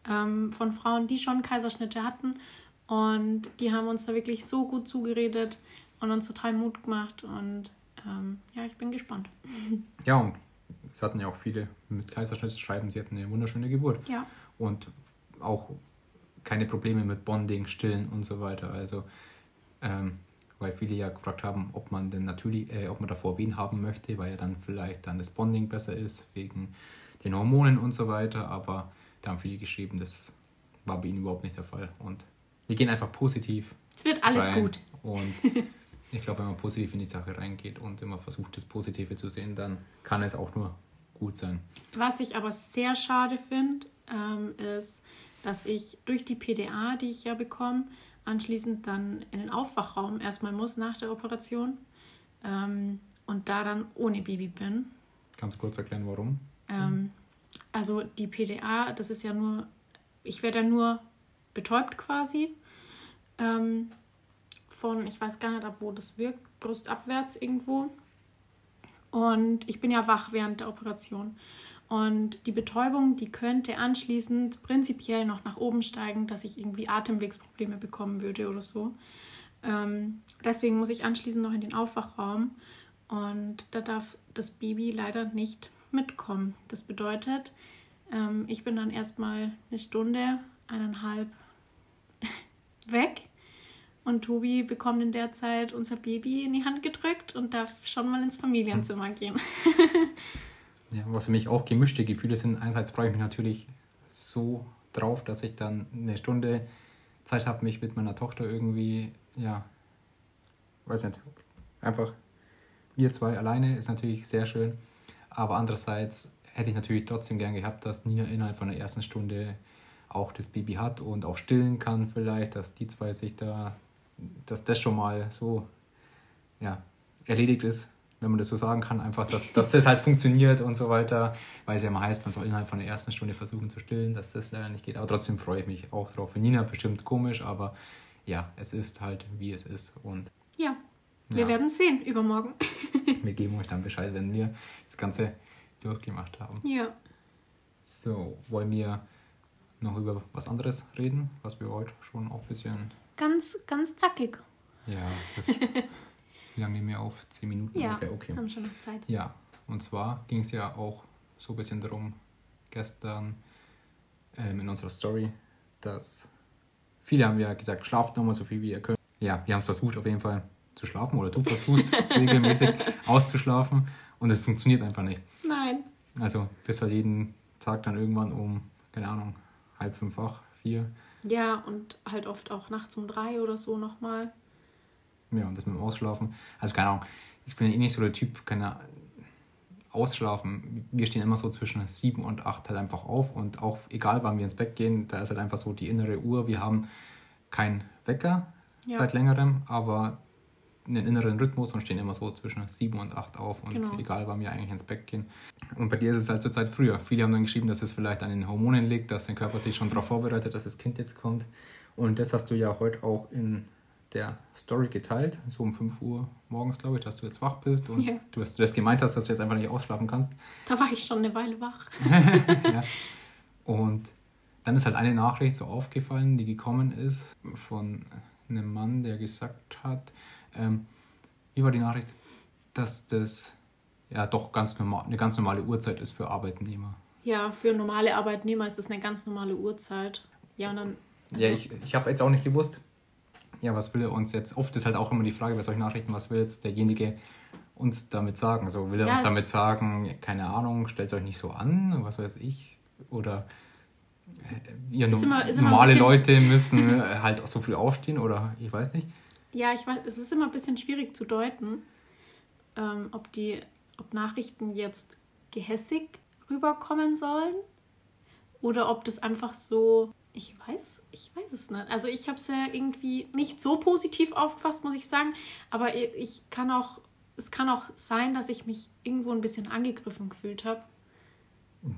ähm, 0.08 0.52
von 0.52 0.72
Frauen, 0.72 1.06
die 1.06 1.18
schon 1.18 1.42
Kaiserschnitte 1.42 2.02
hatten 2.02 2.34
und 2.86 3.42
die 3.60 3.72
haben 3.72 3.88
uns 3.88 4.06
da 4.06 4.14
wirklich 4.14 4.44
so 4.44 4.66
gut 4.66 4.88
zugeredet 4.88 5.58
und 6.00 6.10
uns 6.10 6.26
total 6.26 6.52
Mut 6.52 6.82
gemacht 6.82 7.24
und 7.24 7.70
ähm, 8.06 8.38
ja, 8.54 8.64
ich 8.64 8.76
bin 8.76 8.90
gespannt. 8.90 9.28
Ja, 10.04 10.16
und 10.16 10.34
es 10.92 11.02
hatten 11.02 11.20
ja 11.20 11.28
auch 11.28 11.36
viele 11.36 11.68
mit 11.88 12.10
Kaiserschnitt 12.10 12.58
schreiben, 12.58 12.90
sie 12.90 13.00
hatten 13.00 13.16
eine 13.16 13.30
wunderschöne 13.30 13.68
Geburt. 13.68 14.08
Ja. 14.08 14.26
Und 14.58 14.88
auch 15.40 15.70
keine 16.44 16.66
Probleme 16.66 17.04
mit 17.04 17.24
Bonding, 17.24 17.66
Stillen 17.66 18.08
und 18.08 18.24
so 18.24 18.40
weiter. 18.40 18.72
Also, 18.72 19.04
ähm, 19.82 20.18
weil 20.58 20.72
viele 20.72 20.94
ja 20.94 21.08
gefragt 21.08 21.42
haben, 21.42 21.70
ob 21.72 21.90
man 21.90 22.10
denn 22.10 22.24
natürlich, 22.24 22.72
äh, 22.72 22.88
ob 22.88 23.00
man 23.00 23.08
davor 23.08 23.38
wen 23.38 23.56
haben 23.56 23.80
möchte, 23.80 24.16
weil 24.18 24.30
ja 24.30 24.36
dann 24.36 24.56
vielleicht 24.56 25.06
dann 25.06 25.18
das 25.18 25.30
Bonding 25.30 25.68
besser 25.68 25.96
ist, 25.96 26.28
wegen 26.34 26.74
den 27.24 27.34
Hormonen 27.34 27.78
und 27.78 27.92
so 27.92 28.08
weiter. 28.08 28.48
Aber 28.48 28.90
da 29.22 29.30
haben 29.30 29.38
viele 29.38 29.58
geschrieben, 29.58 29.98
das 29.98 30.34
war 30.84 31.00
bei 31.00 31.08
ihnen 31.08 31.18
überhaupt 31.18 31.44
nicht 31.44 31.56
der 31.56 31.64
Fall. 31.64 31.90
Und 31.98 32.24
wir 32.66 32.76
gehen 32.76 32.88
einfach 32.88 33.10
positiv. 33.12 33.74
Es 33.96 34.04
wird 34.04 34.22
alles 34.22 34.44
rein. 34.46 34.62
gut. 34.62 34.80
Und 35.02 35.34
Ich 36.12 36.22
glaube, 36.22 36.40
wenn 36.40 36.46
man 36.46 36.56
positiv 36.56 36.92
in 36.92 36.98
die 36.98 37.06
Sache 37.06 37.36
reingeht 37.36 37.78
und 37.78 38.02
immer 38.02 38.18
versucht, 38.18 38.56
das 38.56 38.64
Positive 38.64 39.14
zu 39.16 39.30
sehen, 39.30 39.54
dann 39.54 39.78
kann 40.02 40.22
es 40.22 40.34
auch 40.34 40.54
nur 40.54 40.74
gut 41.14 41.36
sein. 41.36 41.60
Was 41.94 42.20
ich 42.20 42.34
aber 42.34 42.52
sehr 42.52 42.96
schade 42.96 43.38
finde, 43.38 43.86
ähm, 44.12 44.54
ist, 44.78 45.00
dass 45.42 45.66
ich 45.66 45.98
durch 46.04 46.24
die 46.24 46.34
PDA, 46.34 46.96
die 46.96 47.10
ich 47.10 47.24
ja 47.24 47.34
bekomme, 47.34 47.84
anschließend 48.24 48.86
dann 48.86 49.24
in 49.30 49.38
den 49.38 49.50
Aufwachraum 49.50 50.20
erstmal 50.20 50.52
muss 50.52 50.76
nach 50.76 50.96
der 50.96 51.12
Operation 51.12 51.78
ähm, 52.44 53.00
und 53.26 53.48
da 53.48 53.62
dann 53.62 53.86
ohne 53.94 54.20
Baby 54.20 54.48
bin. 54.48 54.86
Kannst 55.36 55.56
du 55.56 55.60
kurz 55.60 55.78
erklären, 55.78 56.06
warum? 56.06 56.40
Ähm, 56.68 57.12
also 57.72 58.02
die 58.02 58.26
PDA, 58.26 58.92
das 58.92 59.10
ist 59.10 59.22
ja 59.22 59.32
nur, 59.32 59.66
ich 60.22 60.42
werde 60.42 60.58
ja 60.58 60.64
nur 60.64 61.00
betäubt 61.54 61.96
quasi. 61.96 62.54
Ähm, 63.38 63.92
von, 64.68 65.06
ich 65.06 65.20
weiß 65.20 65.38
gar 65.38 65.50
nicht, 65.50 65.64
ab 65.64 65.76
wo 65.80 65.92
das 65.92 66.16
wirkt, 66.18 66.40
brustabwärts 66.60 67.36
irgendwo. 67.36 67.90
Und 69.10 69.68
ich 69.68 69.80
bin 69.80 69.90
ja 69.90 70.06
wach 70.06 70.32
während 70.32 70.60
der 70.60 70.68
Operation. 70.68 71.36
Und 71.88 72.46
die 72.46 72.52
Betäubung, 72.52 73.16
die 73.16 73.30
könnte 73.30 73.76
anschließend 73.76 74.62
prinzipiell 74.62 75.24
noch 75.24 75.44
nach 75.44 75.56
oben 75.56 75.82
steigen, 75.82 76.28
dass 76.28 76.44
ich 76.44 76.56
irgendwie 76.56 76.88
Atemwegsprobleme 76.88 77.76
bekommen 77.76 78.20
würde 78.20 78.48
oder 78.48 78.62
so. 78.62 78.94
Ähm, 79.64 80.22
deswegen 80.44 80.78
muss 80.78 80.88
ich 80.88 81.04
anschließend 81.04 81.42
noch 81.42 81.52
in 81.52 81.60
den 81.60 81.74
Aufwachraum. 81.74 82.52
Und 83.08 83.66
da 83.72 83.80
darf 83.80 84.16
das 84.34 84.52
Baby 84.52 84.92
leider 84.92 85.24
nicht 85.24 85.68
mitkommen. 85.92 86.54
Das 86.68 86.82
bedeutet, 86.82 87.52
ähm, 88.12 88.44
ich 88.48 88.64
bin 88.64 88.76
dann 88.76 88.90
erstmal 88.90 89.52
eine 89.70 89.78
Stunde, 89.78 90.38
eineinhalb 90.68 91.28
weg 92.86 93.22
und 94.04 94.22
Tobi 94.22 94.62
bekommt 94.62 95.02
in 95.02 95.12
der 95.12 95.32
Zeit 95.32 95.72
unser 95.72 95.96
Baby 95.96 96.44
in 96.44 96.52
die 96.52 96.64
Hand 96.64 96.82
gedrückt 96.82 97.34
und 97.34 97.54
darf 97.54 97.70
schon 97.84 98.10
mal 98.10 98.22
ins 98.22 98.36
Familienzimmer 98.36 99.10
gehen. 99.10 99.38
ja, 100.90 101.02
was 101.06 101.26
für 101.26 101.30
mich 101.30 101.48
auch 101.48 101.64
gemischte 101.64 102.04
Gefühle 102.04 102.36
sind. 102.36 102.60
Einerseits 102.60 102.90
freue 102.90 103.06
ich 103.06 103.12
mich 103.12 103.20
natürlich 103.20 103.66
so 104.12 104.64
drauf, 104.92 105.24
dass 105.24 105.42
ich 105.42 105.54
dann 105.54 105.86
eine 105.94 106.16
Stunde 106.16 106.60
Zeit 107.24 107.46
habe, 107.46 107.64
mich 107.64 107.80
mit 107.80 107.96
meiner 107.96 108.14
Tochter 108.14 108.44
irgendwie, 108.44 109.12
ja, 109.36 109.64
weiß 110.86 111.04
nicht, 111.04 111.20
einfach 111.80 112.12
wir 112.96 113.12
zwei 113.12 113.38
alleine 113.38 113.78
ist 113.78 113.88
natürlich 113.88 114.26
sehr 114.26 114.46
schön. 114.46 114.74
Aber 115.30 115.56
andererseits 115.56 116.32
hätte 116.52 116.70
ich 116.70 116.76
natürlich 116.76 117.04
trotzdem 117.04 117.38
gern 117.38 117.54
gehabt, 117.54 117.86
dass 117.86 118.04
Nina 118.04 118.24
innerhalb 118.24 118.56
von 118.56 118.68
der 118.68 118.78
ersten 118.78 119.02
Stunde 119.02 119.54
auch 120.08 120.32
das 120.32 120.48
Baby 120.48 120.74
hat 120.74 121.00
und 121.00 121.24
auch 121.24 121.36
stillen 121.36 121.78
kann 121.78 122.08
vielleicht, 122.08 122.56
dass 122.56 122.74
die 122.74 122.88
zwei 122.88 123.12
sich 123.12 123.36
da 123.36 123.76
dass 124.46 124.64
das 124.64 124.80
schon 124.80 124.96
mal 124.96 125.30
so 125.30 125.66
ja, 126.60 126.82
erledigt 127.24 127.64
ist, 127.64 127.88
wenn 128.20 128.30
man 128.30 128.38
das 128.38 128.48
so 128.48 128.56
sagen 128.56 128.82
kann, 128.82 129.00
einfach, 129.00 129.26
dass, 129.26 129.52
dass 129.52 129.70
das 129.70 129.86
halt 129.86 130.00
funktioniert 130.00 130.60
und 130.60 130.74
so 130.74 130.88
weiter, 130.88 131.34
weil 131.64 131.76
es 131.76 131.82
ja 131.82 131.88
immer 131.88 132.00
heißt, 132.00 132.26
man 132.26 132.32
soll 132.32 132.44
innerhalb 132.44 132.68
von 132.68 132.78
der 132.78 132.88
ersten 132.88 133.12
Stunde 133.12 133.34
versuchen 133.34 133.70
zu 133.70 133.80
stillen, 133.80 134.12
dass 134.12 134.32
das 134.32 134.50
leider 134.50 134.68
nicht 134.68 134.84
geht. 134.84 134.96
Aber 134.96 135.06
trotzdem 135.06 135.38
freue 135.38 135.60
ich 135.60 135.66
mich 135.66 135.92
auch 135.92 136.10
drauf. 136.10 136.32
Für 136.32 136.38
Nina 136.38 136.62
bestimmt 136.62 137.04
komisch, 137.04 137.42
aber 137.42 137.74
ja, 138.26 138.52
es 138.56 138.74
ist 138.74 139.00
halt, 139.00 139.24
wie 139.38 139.52
es 139.52 139.64
ist. 139.64 139.94
Und 140.02 140.30
wir 141.30 141.42
ja. 141.42 141.48
werden 141.48 141.68
sehen 141.68 142.02
übermorgen. 142.02 142.54
wir 143.22 143.32
geben 143.32 143.58
euch 143.58 143.66
dann 143.66 143.82
Bescheid, 143.82 144.12
wenn 144.12 144.32
wir 144.32 144.54
das 144.84 144.96
Ganze 144.96 145.34
durchgemacht 145.80 146.38
haben. 146.40 146.60
Ja. 146.64 146.92
So, 147.82 148.36
wollen 148.48 148.70
wir 148.70 149.00
noch 149.80 149.96
über 149.96 150.22
was 150.32 150.48
anderes 150.48 150.86
reden, 150.98 151.30
was 151.42 151.58
wir 151.60 151.70
heute 151.70 151.92
schon 152.00 152.30
auch 152.30 152.42
ein 152.42 152.48
bisschen 152.48 152.92
ganz, 153.16 153.58
ganz 153.66 153.96
zackig. 153.96 154.38
Ja, 154.86 155.08
das, 155.36 155.46
wie 155.48 155.84
lange 156.60 156.74
nehmen 156.74 156.88
wir 156.88 157.00
auf? 157.00 157.14
Zehn 157.28 157.48
Minuten? 157.48 157.78
Ja, 157.78 157.96
okay, 157.96 158.08
okay. 158.12 158.36
haben 158.36 158.48
schon 158.48 158.64
noch 158.64 158.78
Zeit. 158.80 159.00
Ja, 159.06 159.34
und 159.66 159.82
zwar 159.82 160.24
ging 160.26 160.40
es 160.40 160.50
ja 160.50 160.74
auch 160.74 161.04
so 161.38 161.52
ein 161.52 161.56
bisschen 161.56 161.80
darum, 161.80 162.12
gestern 162.70 163.36
ähm, 164.36 164.60
in 164.60 164.68
unserer 164.68 164.90
Story, 164.90 165.30
dass 165.80 166.28
viele 167.02 167.26
haben 167.26 167.38
ja 167.38 167.54
gesagt, 167.54 167.86
schlaft 167.86 168.16
nochmal 168.16 168.34
so 168.34 168.44
viel 168.44 168.60
wie 168.62 168.72
ihr 168.72 168.80
könnt. 168.80 168.98
Ja, 169.20 169.42
wir 169.46 169.54
haben 169.54 169.62
versucht 169.62 169.96
auf 169.96 170.06
jeden 170.06 170.20
Fall 170.20 170.42
zu 170.80 170.86
schlafen 170.86 171.18
oder 171.18 171.30
du 171.30 171.42
versuchst 171.42 171.94
regelmäßig 172.16 172.70
auszuschlafen 173.06 173.86
und 174.18 174.30
es 174.30 174.40
funktioniert 174.40 174.82
einfach 174.82 175.02
nicht. 175.02 175.20
Nein. 175.46 175.84
Also 176.18 176.48
bist 176.66 176.82
halt 176.82 176.92
jeden 176.92 177.34
Tag 177.60 177.82
dann 177.84 177.96
irgendwann 177.96 178.32
um, 178.32 178.62
keine 178.92 179.08
Ahnung, 179.08 179.36
halb 179.78 179.94
fünf 179.94 180.16
wach, 180.16 180.42
vier 180.62 180.86
ja, 181.22 181.56
und 181.66 181.98
halt 182.10 182.26
oft 182.26 182.50
auch 182.50 182.70
nachts 182.70 182.96
um 182.96 183.06
drei 183.06 183.42
oder 183.42 183.56
so 183.58 183.76
nochmal. 183.76 184.32
Ja, 185.32 185.46
und 185.46 185.54
das 185.56 185.66
mit 185.66 185.76
dem 185.76 185.82
Ausschlafen. 185.82 186.34
Also 186.58 186.74
keine 186.74 186.88
Ahnung, 186.88 187.04
ich 187.44 187.56
bin 187.56 187.68
ja 187.68 187.74
eh 187.74 187.78
nicht 187.78 187.92
so 187.92 188.00
der 188.00 188.12
Typ, 188.12 188.46
keine 188.46 188.80
Ausschlafen. 189.92 190.88
Wir 190.92 191.06
stehen 191.06 191.22
immer 191.22 191.36
so 191.36 191.50
zwischen 191.50 191.86
sieben 191.88 192.24
und 192.24 192.46
acht 192.46 192.68
halt 192.68 192.78
einfach 192.78 193.04
auf 193.04 193.34
und 193.34 193.62
auch 193.62 193.78
egal 193.90 194.22
wann 194.22 194.38
wir 194.38 194.44
ins 194.44 194.54
Bett 194.54 194.76
gehen, 194.76 195.08
da 195.08 195.18
ist 195.18 195.30
halt 195.30 195.38
einfach 195.38 195.58
so 195.58 195.72
die 195.72 195.88
innere 195.88 196.18
Uhr. 196.18 196.46
Wir 196.46 196.60
haben 196.60 196.88
kein 197.50 197.84
Wecker 198.06 198.46
Ja. 198.86 198.98
seit 198.98 199.12
längerem, 199.12 199.62
aber 199.66 200.18
einen 200.86 201.06
inneren 201.06 201.38
Rhythmus 201.38 201.72
und 201.72 201.80
stehen 201.82 201.98
immer 201.98 202.14
so 202.14 202.30
zwischen 202.32 202.66
sieben 202.68 202.98
und 202.98 203.16
acht 203.16 203.36
auf 203.38 203.62
und 203.62 203.74
Genau. 203.74 203.98
egal, 203.98 204.26
wann 204.26 204.40
wir 204.40 204.50
eigentlich 204.50 204.70
ins 204.70 204.82
Bett 204.82 205.06
gehen. 205.06 205.24
Und 205.76 205.88
bei 205.90 205.96
dir 205.96 206.10
ist 206.16 206.22
es 206.24 206.28
halt 206.28 206.42
zur 206.42 206.52
Zeit 206.52 206.68
früher. 206.70 206.98
Viele 207.00 207.22
haben 207.22 207.32
dann 207.32 207.42
geschrieben, 207.42 207.68
dass 207.68 207.82
es 207.82 207.92
vielleicht 207.92 208.22
an 208.22 208.30
den 208.30 208.48
Hormonen 208.48 208.86
liegt, 208.88 209.10
dass 209.10 209.26
dein 209.26 209.36
Körper 209.36 209.58
sich 209.58 209.76
schon 209.76 209.88
darauf 209.88 210.06
vorbereitet, 210.06 210.54
dass 210.54 210.64
das 210.64 210.78
Kind 210.78 210.98
jetzt 210.98 211.14
kommt. 211.20 211.44
Und 211.96 212.18
das 212.18 212.32
hast 212.32 212.50
du 212.50 212.54
ja 212.54 212.76
heute 212.80 213.02
auch 213.04 213.30
in 213.30 213.66
der 214.14 214.38
Story 214.56 214.88
geteilt, 214.88 215.38
so 215.48 215.62
um 215.62 215.72
5 215.72 216.00
Uhr 216.02 216.26
morgens, 216.48 216.78
glaube 216.78 216.96
ich, 216.98 217.04
dass 217.04 217.16
du 217.18 217.26
jetzt 217.26 217.40
wach 217.42 217.56
bist 217.58 217.88
und 217.90 218.00
Ja. 218.00 218.14
du, 218.32 218.40
hast, 218.40 218.58
du 218.58 218.62
das 218.62 218.72
gemeint 218.72 219.02
hast, 219.02 219.14
dass 219.16 219.26
du 219.26 219.32
jetzt 219.32 219.40
einfach 219.40 219.54
nicht 219.56 219.68
ausschlafen 219.68 220.06
kannst. 220.08 220.32
Da 220.66 220.78
war 220.80 220.88
ich 220.92 221.04
schon 221.04 221.18
eine 221.18 221.32
Weile 221.34 221.60
wach. 221.60 221.88
ja. 222.64 222.82
Und 223.64 224.08
dann 224.64 224.74
ist 224.76 224.86
halt 224.86 224.96
eine 224.96 225.14
Nachricht 225.14 225.56
so 225.56 225.66
aufgefallen, 225.66 226.36
die 226.36 226.44
gekommen 226.44 226.92
ist 226.92 227.36
von 227.54 228.04
einem 228.48 228.72
Mann, 228.72 229.02
der 229.04 229.16
gesagt 229.16 229.78
hat, 229.84 230.12
ähm, 230.56 230.86
wie 231.54 231.62
war 231.64 231.70
die 231.70 231.78
Nachricht, 231.78 232.08
dass 232.74 233.06
das 233.06 233.52
ja 234.10 234.26
doch 234.26 234.52
ganz 234.52 234.78
normal, 234.78 235.04
eine 235.06 235.16
ganz 235.16 235.36
normale 235.36 235.62
Uhrzeit 235.62 236.00
ist 236.00 236.12
für 236.12 236.28
Arbeitnehmer. 236.28 236.94
Ja, 237.22 237.52
für 237.52 237.72
normale 237.74 238.14
Arbeitnehmer 238.16 238.66
ist 238.66 238.78
das 238.78 238.90
eine 238.90 239.00
ganz 239.00 239.26
normale 239.26 239.54
Uhrzeit. 239.54 240.24
Ja, 240.56 240.70
und 240.70 240.76
dann. 240.76 240.96
also- 241.32 241.44
Ja, 241.44 241.52
ich, 241.52 241.70
ich 241.84 241.94
habe 241.94 242.10
jetzt 242.10 242.22
auch 242.22 242.30
nicht 242.30 242.44
gewusst, 242.44 242.80
ja, 243.60 243.74
was 243.74 243.92
will 243.94 244.02
er 244.02 244.12
uns 244.12 244.32
jetzt, 244.32 244.56
oft 244.56 244.74
ist 244.76 244.86
halt 244.86 244.96
auch 244.96 245.12
immer 245.12 245.22
die 245.22 245.30
Frage 245.32 245.54
bei 245.54 245.62
solchen 245.62 245.80
Nachrichten, 245.80 246.12
was 246.12 246.30
will 246.30 246.40
jetzt 246.40 246.64
derjenige 246.64 247.14
uns 247.74 248.08
damit 248.08 248.36
sagen? 248.38 248.68
So, 248.70 248.90
will 248.90 249.00
er 249.00 249.06
Ja, 249.06 249.12
uns 249.14 249.22
damit 249.22 249.46
sagen, 249.46 250.14
keine 250.20 250.48
Ahnung, 250.48 250.88
stellt 250.88 251.12
euch 251.12 251.22
nicht 251.22 251.38
so 251.38 251.50
an, 251.50 251.98
was 252.04 252.18
weiß 252.18 252.36
ich, 252.36 252.78
oder 253.10 253.46
äh, 254.38 254.94
ihr 254.96 255.08
no- 255.08 255.18
immer- 255.22 255.44
normale 255.52 255.94
Leute 255.94 256.40
müssen 256.40 257.00
äh, 257.00 257.18
halt 257.20 257.46
so 257.46 257.60
früh 257.60 257.74
aufstehen 257.74 258.18
oder 258.18 258.54
ich 258.58 258.72
weiß 258.72 258.94
nicht. 258.94 259.06
Ja, 259.52 259.72
ich 259.74 259.86
weiß, 259.86 259.98
es 260.06 260.18
ist 260.18 260.32
immer 260.32 260.44
ein 260.46 260.50
bisschen 260.52 260.76
schwierig 260.76 261.16
zu 261.16 261.24
deuten, 261.24 261.82
ähm, 262.76 263.08
ob 263.12 263.30
die, 263.32 263.60
ob 263.98 264.14
Nachrichten 264.14 264.72
jetzt 264.74 265.18
gehässig 265.50 266.08
rüberkommen 266.48 267.16
sollen 267.16 267.54
oder 268.62 268.88
ob 268.90 269.04
das 269.04 269.18
einfach 269.18 269.54
so, 269.54 270.12
ich 270.32 270.54
weiß, 270.68 271.02
ich 271.10 271.30
weiß 271.34 271.52
es 271.52 271.70
nicht. 271.70 271.88
Also 271.90 272.06
ich 272.06 272.28
habe 272.28 272.36
es 272.38 272.46
ja 272.46 272.66
irgendwie 272.72 273.26
nicht 273.32 273.58
so 273.60 273.78
positiv 273.78 274.32
aufgefasst, 274.32 274.84
muss 274.84 274.94
ich 274.94 275.08
sagen, 275.08 275.34
aber 275.70 275.94
ich- 275.96 276.42
kann 276.50 276.70
auch, 276.70 277.00
es 277.36 277.50
kann 277.50 277.68
auch 277.68 277.84
sein, 277.96 278.34
dass 278.34 278.48
ich 278.48 278.66
mich 278.66 278.88
irgendwo 279.02 279.32
ein 279.32 279.40
bisschen 279.40 279.66
angegriffen 279.68 280.28
gefühlt 280.28 280.64
habe. 280.64 280.82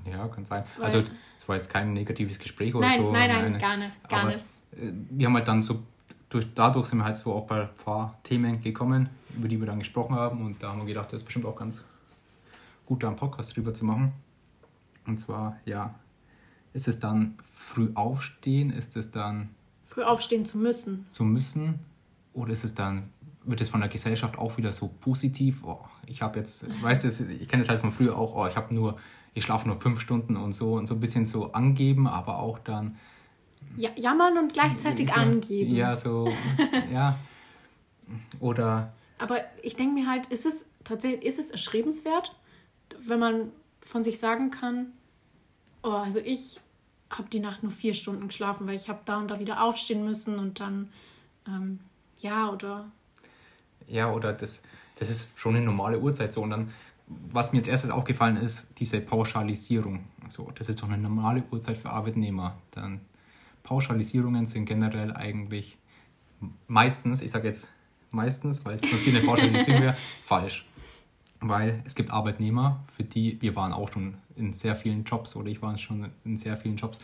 Ja, 0.09 0.27
kann 0.29 0.45
sein. 0.45 0.63
Weil- 0.77 0.85
also 0.85 1.03
es 1.37 1.47
war 1.47 1.57
jetzt 1.57 1.69
kein 1.69 1.93
negatives 1.93 2.39
Gespräch 2.39 2.73
oder 2.73 2.87
Nein, 2.87 2.99
so. 3.01 3.11
nein, 3.11 3.29
nein, 3.29 3.59
gar 3.59 3.77
nicht, 3.77 4.09
gar 4.09 4.21
aber, 4.21 4.33
nicht. 4.33 4.45
äh, 4.71 4.91
Wir 5.11 5.27
haben 5.27 5.35
halt 5.35 5.47
dann 5.47 5.61
so, 5.61 5.83
durch, 6.33 6.47
dadurch 6.55 6.87
sind 6.87 6.99
wir 6.99 7.05
halt 7.05 7.17
so 7.17 7.33
auch 7.33 7.45
bei 7.45 7.61
ein 7.61 7.75
paar 7.83 8.17
Themen 8.23 8.61
gekommen, 8.61 9.09
über 9.37 9.47
die 9.47 9.59
wir 9.59 9.67
dann 9.67 9.79
gesprochen 9.79 10.15
haben 10.15 10.43
und 10.43 10.61
da 10.61 10.69
haben 10.69 10.79
wir 10.79 10.85
gedacht, 10.85 11.13
das 11.13 11.21
ist 11.21 11.25
bestimmt 11.25 11.45
auch 11.45 11.55
ganz 11.55 11.83
gut, 12.85 13.03
da 13.03 13.07
einen 13.07 13.15
Podcast 13.17 13.55
drüber 13.55 13.73
zu 13.73 13.85
machen. 13.85 14.13
Und 15.05 15.19
zwar, 15.19 15.57
ja, 15.65 15.93
ist 16.73 16.87
es 16.87 16.99
dann 16.99 17.35
früh 17.53 17.89
aufstehen, 17.93 18.71
ist 18.71 18.95
es 18.95 19.11
dann 19.11 19.49
Früh 19.85 20.03
aufstehen 20.03 20.43
zu 20.43 20.57
müssen. 20.57 21.05
zu 21.09 21.23
müssen 21.23 21.79
oder 22.33 22.51
ist 22.51 22.63
es 22.63 22.73
dann, 22.73 23.09
wird 23.43 23.61
es 23.61 23.69
von 23.69 23.81
der 23.81 23.89
Gesellschaft 23.89 24.37
auch 24.37 24.57
wieder 24.57 24.71
so 24.71 24.87
positiv, 24.87 25.63
oh, 25.63 25.85
ich 26.07 26.21
habe 26.21 26.39
jetzt, 26.39 26.65
weißt 26.81 27.03
du, 27.03 27.31
ich 27.31 27.47
kenne 27.47 27.61
es 27.61 27.69
halt 27.69 27.79
von 27.79 27.91
früher 27.91 28.17
auch, 28.17 28.35
oh, 28.35 28.47
ich 28.47 28.55
habe 28.55 28.73
nur, 28.73 28.97
ich 29.35 29.43
schlafe 29.43 29.67
nur 29.67 29.79
fünf 29.79 29.99
Stunden 29.99 30.35
und 30.35 30.53
so 30.53 30.73
und 30.73 30.87
so 30.87 30.95
ein 30.95 30.99
bisschen 30.99 31.25
so 31.25 31.51
angeben, 31.53 32.07
aber 32.07 32.39
auch 32.39 32.57
dann 32.59 32.97
Ja, 33.77 33.89
jammern 33.95 34.37
und 34.37 34.53
gleichzeitig 34.53 35.09
so, 35.09 35.19
angeben. 35.19 35.75
Ja, 35.75 35.95
so, 35.95 36.31
ja. 36.91 37.17
Oder, 38.39 38.93
Aber 39.17 39.41
ich 39.61 39.75
denke 39.75 39.93
mir 39.93 40.07
halt, 40.07 40.27
ist 40.27 40.45
es 40.45 40.65
tatsächlich, 40.83 41.23
ist 41.23 41.39
es 41.39 41.51
erstrebenswert, 41.51 42.35
wenn 43.05 43.19
man 43.19 43.51
von 43.81 44.03
sich 44.03 44.19
sagen 44.19 44.51
kann, 44.51 44.87
oh, 45.81 45.89
also 45.89 46.19
ich 46.19 46.59
habe 47.09 47.29
die 47.29 47.39
Nacht 47.39 47.63
nur 47.63 47.71
vier 47.71 47.93
Stunden 47.93 48.27
geschlafen, 48.27 48.67
weil 48.67 48.75
ich 48.75 48.89
habe 48.89 48.99
da 49.05 49.17
und 49.17 49.29
da 49.29 49.39
wieder 49.39 49.63
aufstehen 49.63 50.03
müssen 50.03 50.39
und 50.39 50.59
dann, 50.59 50.89
ähm, 51.47 51.79
ja, 52.19 52.49
oder 52.49 52.91
ja, 53.87 54.11
oder 54.11 54.33
das, 54.33 54.63
das 54.97 55.09
ist 55.09 55.29
schon 55.35 55.55
eine 55.55 55.65
normale 55.65 55.99
Uhrzeit 55.99 56.33
so. 56.33 56.41
Und 56.41 56.51
dann, 56.51 56.71
was 57.07 57.51
mir 57.51 57.59
als 57.59 57.67
erstes 57.67 57.89
aufgefallen 57.89 58.37
ist, 58.37 58.67
diese 58.79 59.01
Pauschalisierung. 59.01 60.05
So, 60.29 60.51
das 60.55 60.69
ist 60.69 60.81
doch 60.81 60.89
eine 60.89 60.97
normale 60.97 61.43
Uhrzeit 61.51 61.77
für 61.77 61.89
Arbeitnehmer. 61.89 62.57
Dann 62.71 63.01
Pauschalisierungen 63.63 64.45
sind 64.47 64.65
generell 64.65 65.13
eigentlich 65.13 65.77
meistens, 66.67 67.21
ich 67.21 67.31
sage 67.31 67.47
jetzt 67.47 67.69
meistens, 68.11 68.63
weil 68.65 68.75
es 68.75 68.81
sonst 68.81 69.05
wie 69.05 69.09
eine 69.11 69.21
Pauschalisierung 69.21 69.81
wäre, 69.81 69.97
falsch. 70.23 70.65
Weil 71.39 71.81
es 71.85 71.95
gibt 71.95 72.11
Arbeitnehmer, 72.11 72.83
für 72.95 73.03
die, 73.03 73.41
wir 73.41 73.55
waren 73.55 73.73
auch 73.73 73.91
schon 73.91 74.15
in 74.35 74.53
sehr 74.53 74.75
vielen 74.75 75.03
Jobs 75.03 75.35
oder 75.35 75.49
ich 75.49 75.61
war 75.61 75.77
schon 75.77 76.09
in 76.23 76.37
sehr 76.37 76.57
vielen 76.57 76.77
Jobs. 76.77 76.99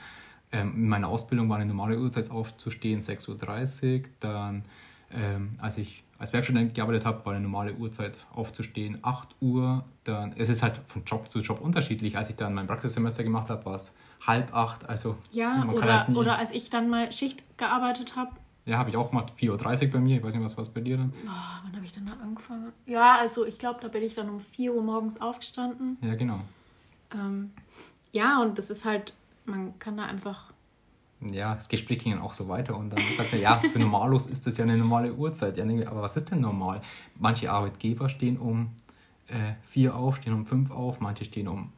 Ähm, 0.52 0.74
in 0.76 0.90
meiner 0.90 1.10
Ausbildung 1.10 1.50
war 1.50 1.58
eine 1.58 1.66
normale 1.66 2.00
Uhrzeit 2.00 2.32
aufzustehen, 2.32 3.02
6.30 3.02 4.00
Uhr. 4.00 4.10
Dann, 4.20 4.66
ähm, 5.12 5.56
als 5.60 5.78
ich 5.78 6.04
als 6.20 6.34
Werkstudent 6.34 6.76
gearbeitet 6.76 7.06
habe, 7.06 7.26
war 7.26 7.34
eine 7.34 7.42
normale 7.42 7.74
Uhrzeit 7.74 8.18
aufzustehen, 8.34 9.00
8 9.02 9.36
Uhr. 9.40 9.86
Dann, 10.04 10.34
es 10.38 10.50
ist 10.50 10.62
halt 10.62 10.80
von 10.88 11.04
Job 11.06 11.30
zu 11.30 11.40
Job 11.40 11.62
unterschiedlich. 11.62 12.18
Als 12.18 12.30
ich 12.30 12.36
dann 12.36 12.54
mein 12.54 12.68
Praxissemester 12.68 13.24
gemacht 13.24 13.50
habe, 13.50 13.66
war 13.66 13.76
es 13.76 13.94
halb 14.28 14.54
acht. 14.54 14.88
Also 14.88 15.16
ja, 15.32 15.66
oder, 15.72 16.08
halt 16.08 16.16
oder 16.16 16.38
als 16.38 16.52
ich 16.52 16.70
dann 16.70 16.90
mal 16.90 17.12
Schicht 17.12 17.44
gearbeitet 17.58 18.16
habe, 18.16 18.32
ja, 18.66 18.78
habe 18.78 18.92
ich 18.92 18.98
auch 18.98 19.10
gemacht, 19.10 19.34
4.30 19.40 19.86
Uhr 19.86 19.92
bei 19.94 20.00
mir. 20.00 20.18
Ich 20.18 20.24
weiß 20.24 20.36
nicht, 20.36 20.44
was 20.44 20.56
war 20.56 20.66
bei 20.66 20.82
dir 20.82 20.98
dann? 20.98 21.12
oh, 21.26 21.30
wann 21.64 21.76
habe 21.76 21.86
ich 21.86 21.92
dann 21.92 22.06
da 22.06 22.14
angefangen? 22.22 22.72
Ja, 22.86 23.16
also 23.18 23.44
ich 23.44 23.58
glaube, 23.58 23.80
da 23.82 23.88
bin 23.88 24.04
ich 24.04 24.14
dann 24.14 24.30
um 24.30 24.40
4 24.40 24.76
Uhr 24.76 24.84
morgens 24.84 25.20
aufgestanden. 25.20 25.98
Ja, 26.02 26.14
genau. 26.14 26.42
Ähm, 27.12 27.52
ja, 28.12 28.40
und 28.42 28.60
das 28.60 28.70
ist 28.70 28.86
halt, 28.86 29.16
man 29.46 29.80
kann 29.80 29.98
da 29.98 30.06
einfach 30.06 30.49
ja, 31.22 31.56
das 31.56 31.68
Gespräch 31.68 32.00
ging 32.00 32.14
dann 32.14 32.22
auch 32.22 32.34
so 32.34 32.48
weiter 32.48 32.78
und 32.78 32.92
dann 32.92 33.00
sagt 33.18 33.34
er, 33.34 33.40
ja, 33.40 33.60
für 33.60 33.80
Normalos 33.80 34.28
ist 34.28 34.48
das 34.48 34.58
ja 34.58 34.64
eine 34.64 34.78
normale 34.78 35.14
Uhrzeit. 35.14 35.58
Ja, 35.58 35.66
aber 35.90 36.02
was 36.02 36.16
ist 36.16 36.32
denn 36.32 36.42
normal? 36.42 36.82
Manche 37.18 37.52
Arbeitgeber 37.52 38.08
stehen 38.08 38.38
um 38.38 38.72
äh, 39.28 39.54
vier 39.64 39.96
auf, 39.96 40.18
stehen 40.18 40.34
um 40.34 40.46
fünf 40.46 40.72
auf, 40.72 41.02
manche 41.02 41.26
stehen 41.26 41.48
um 41.48 41.74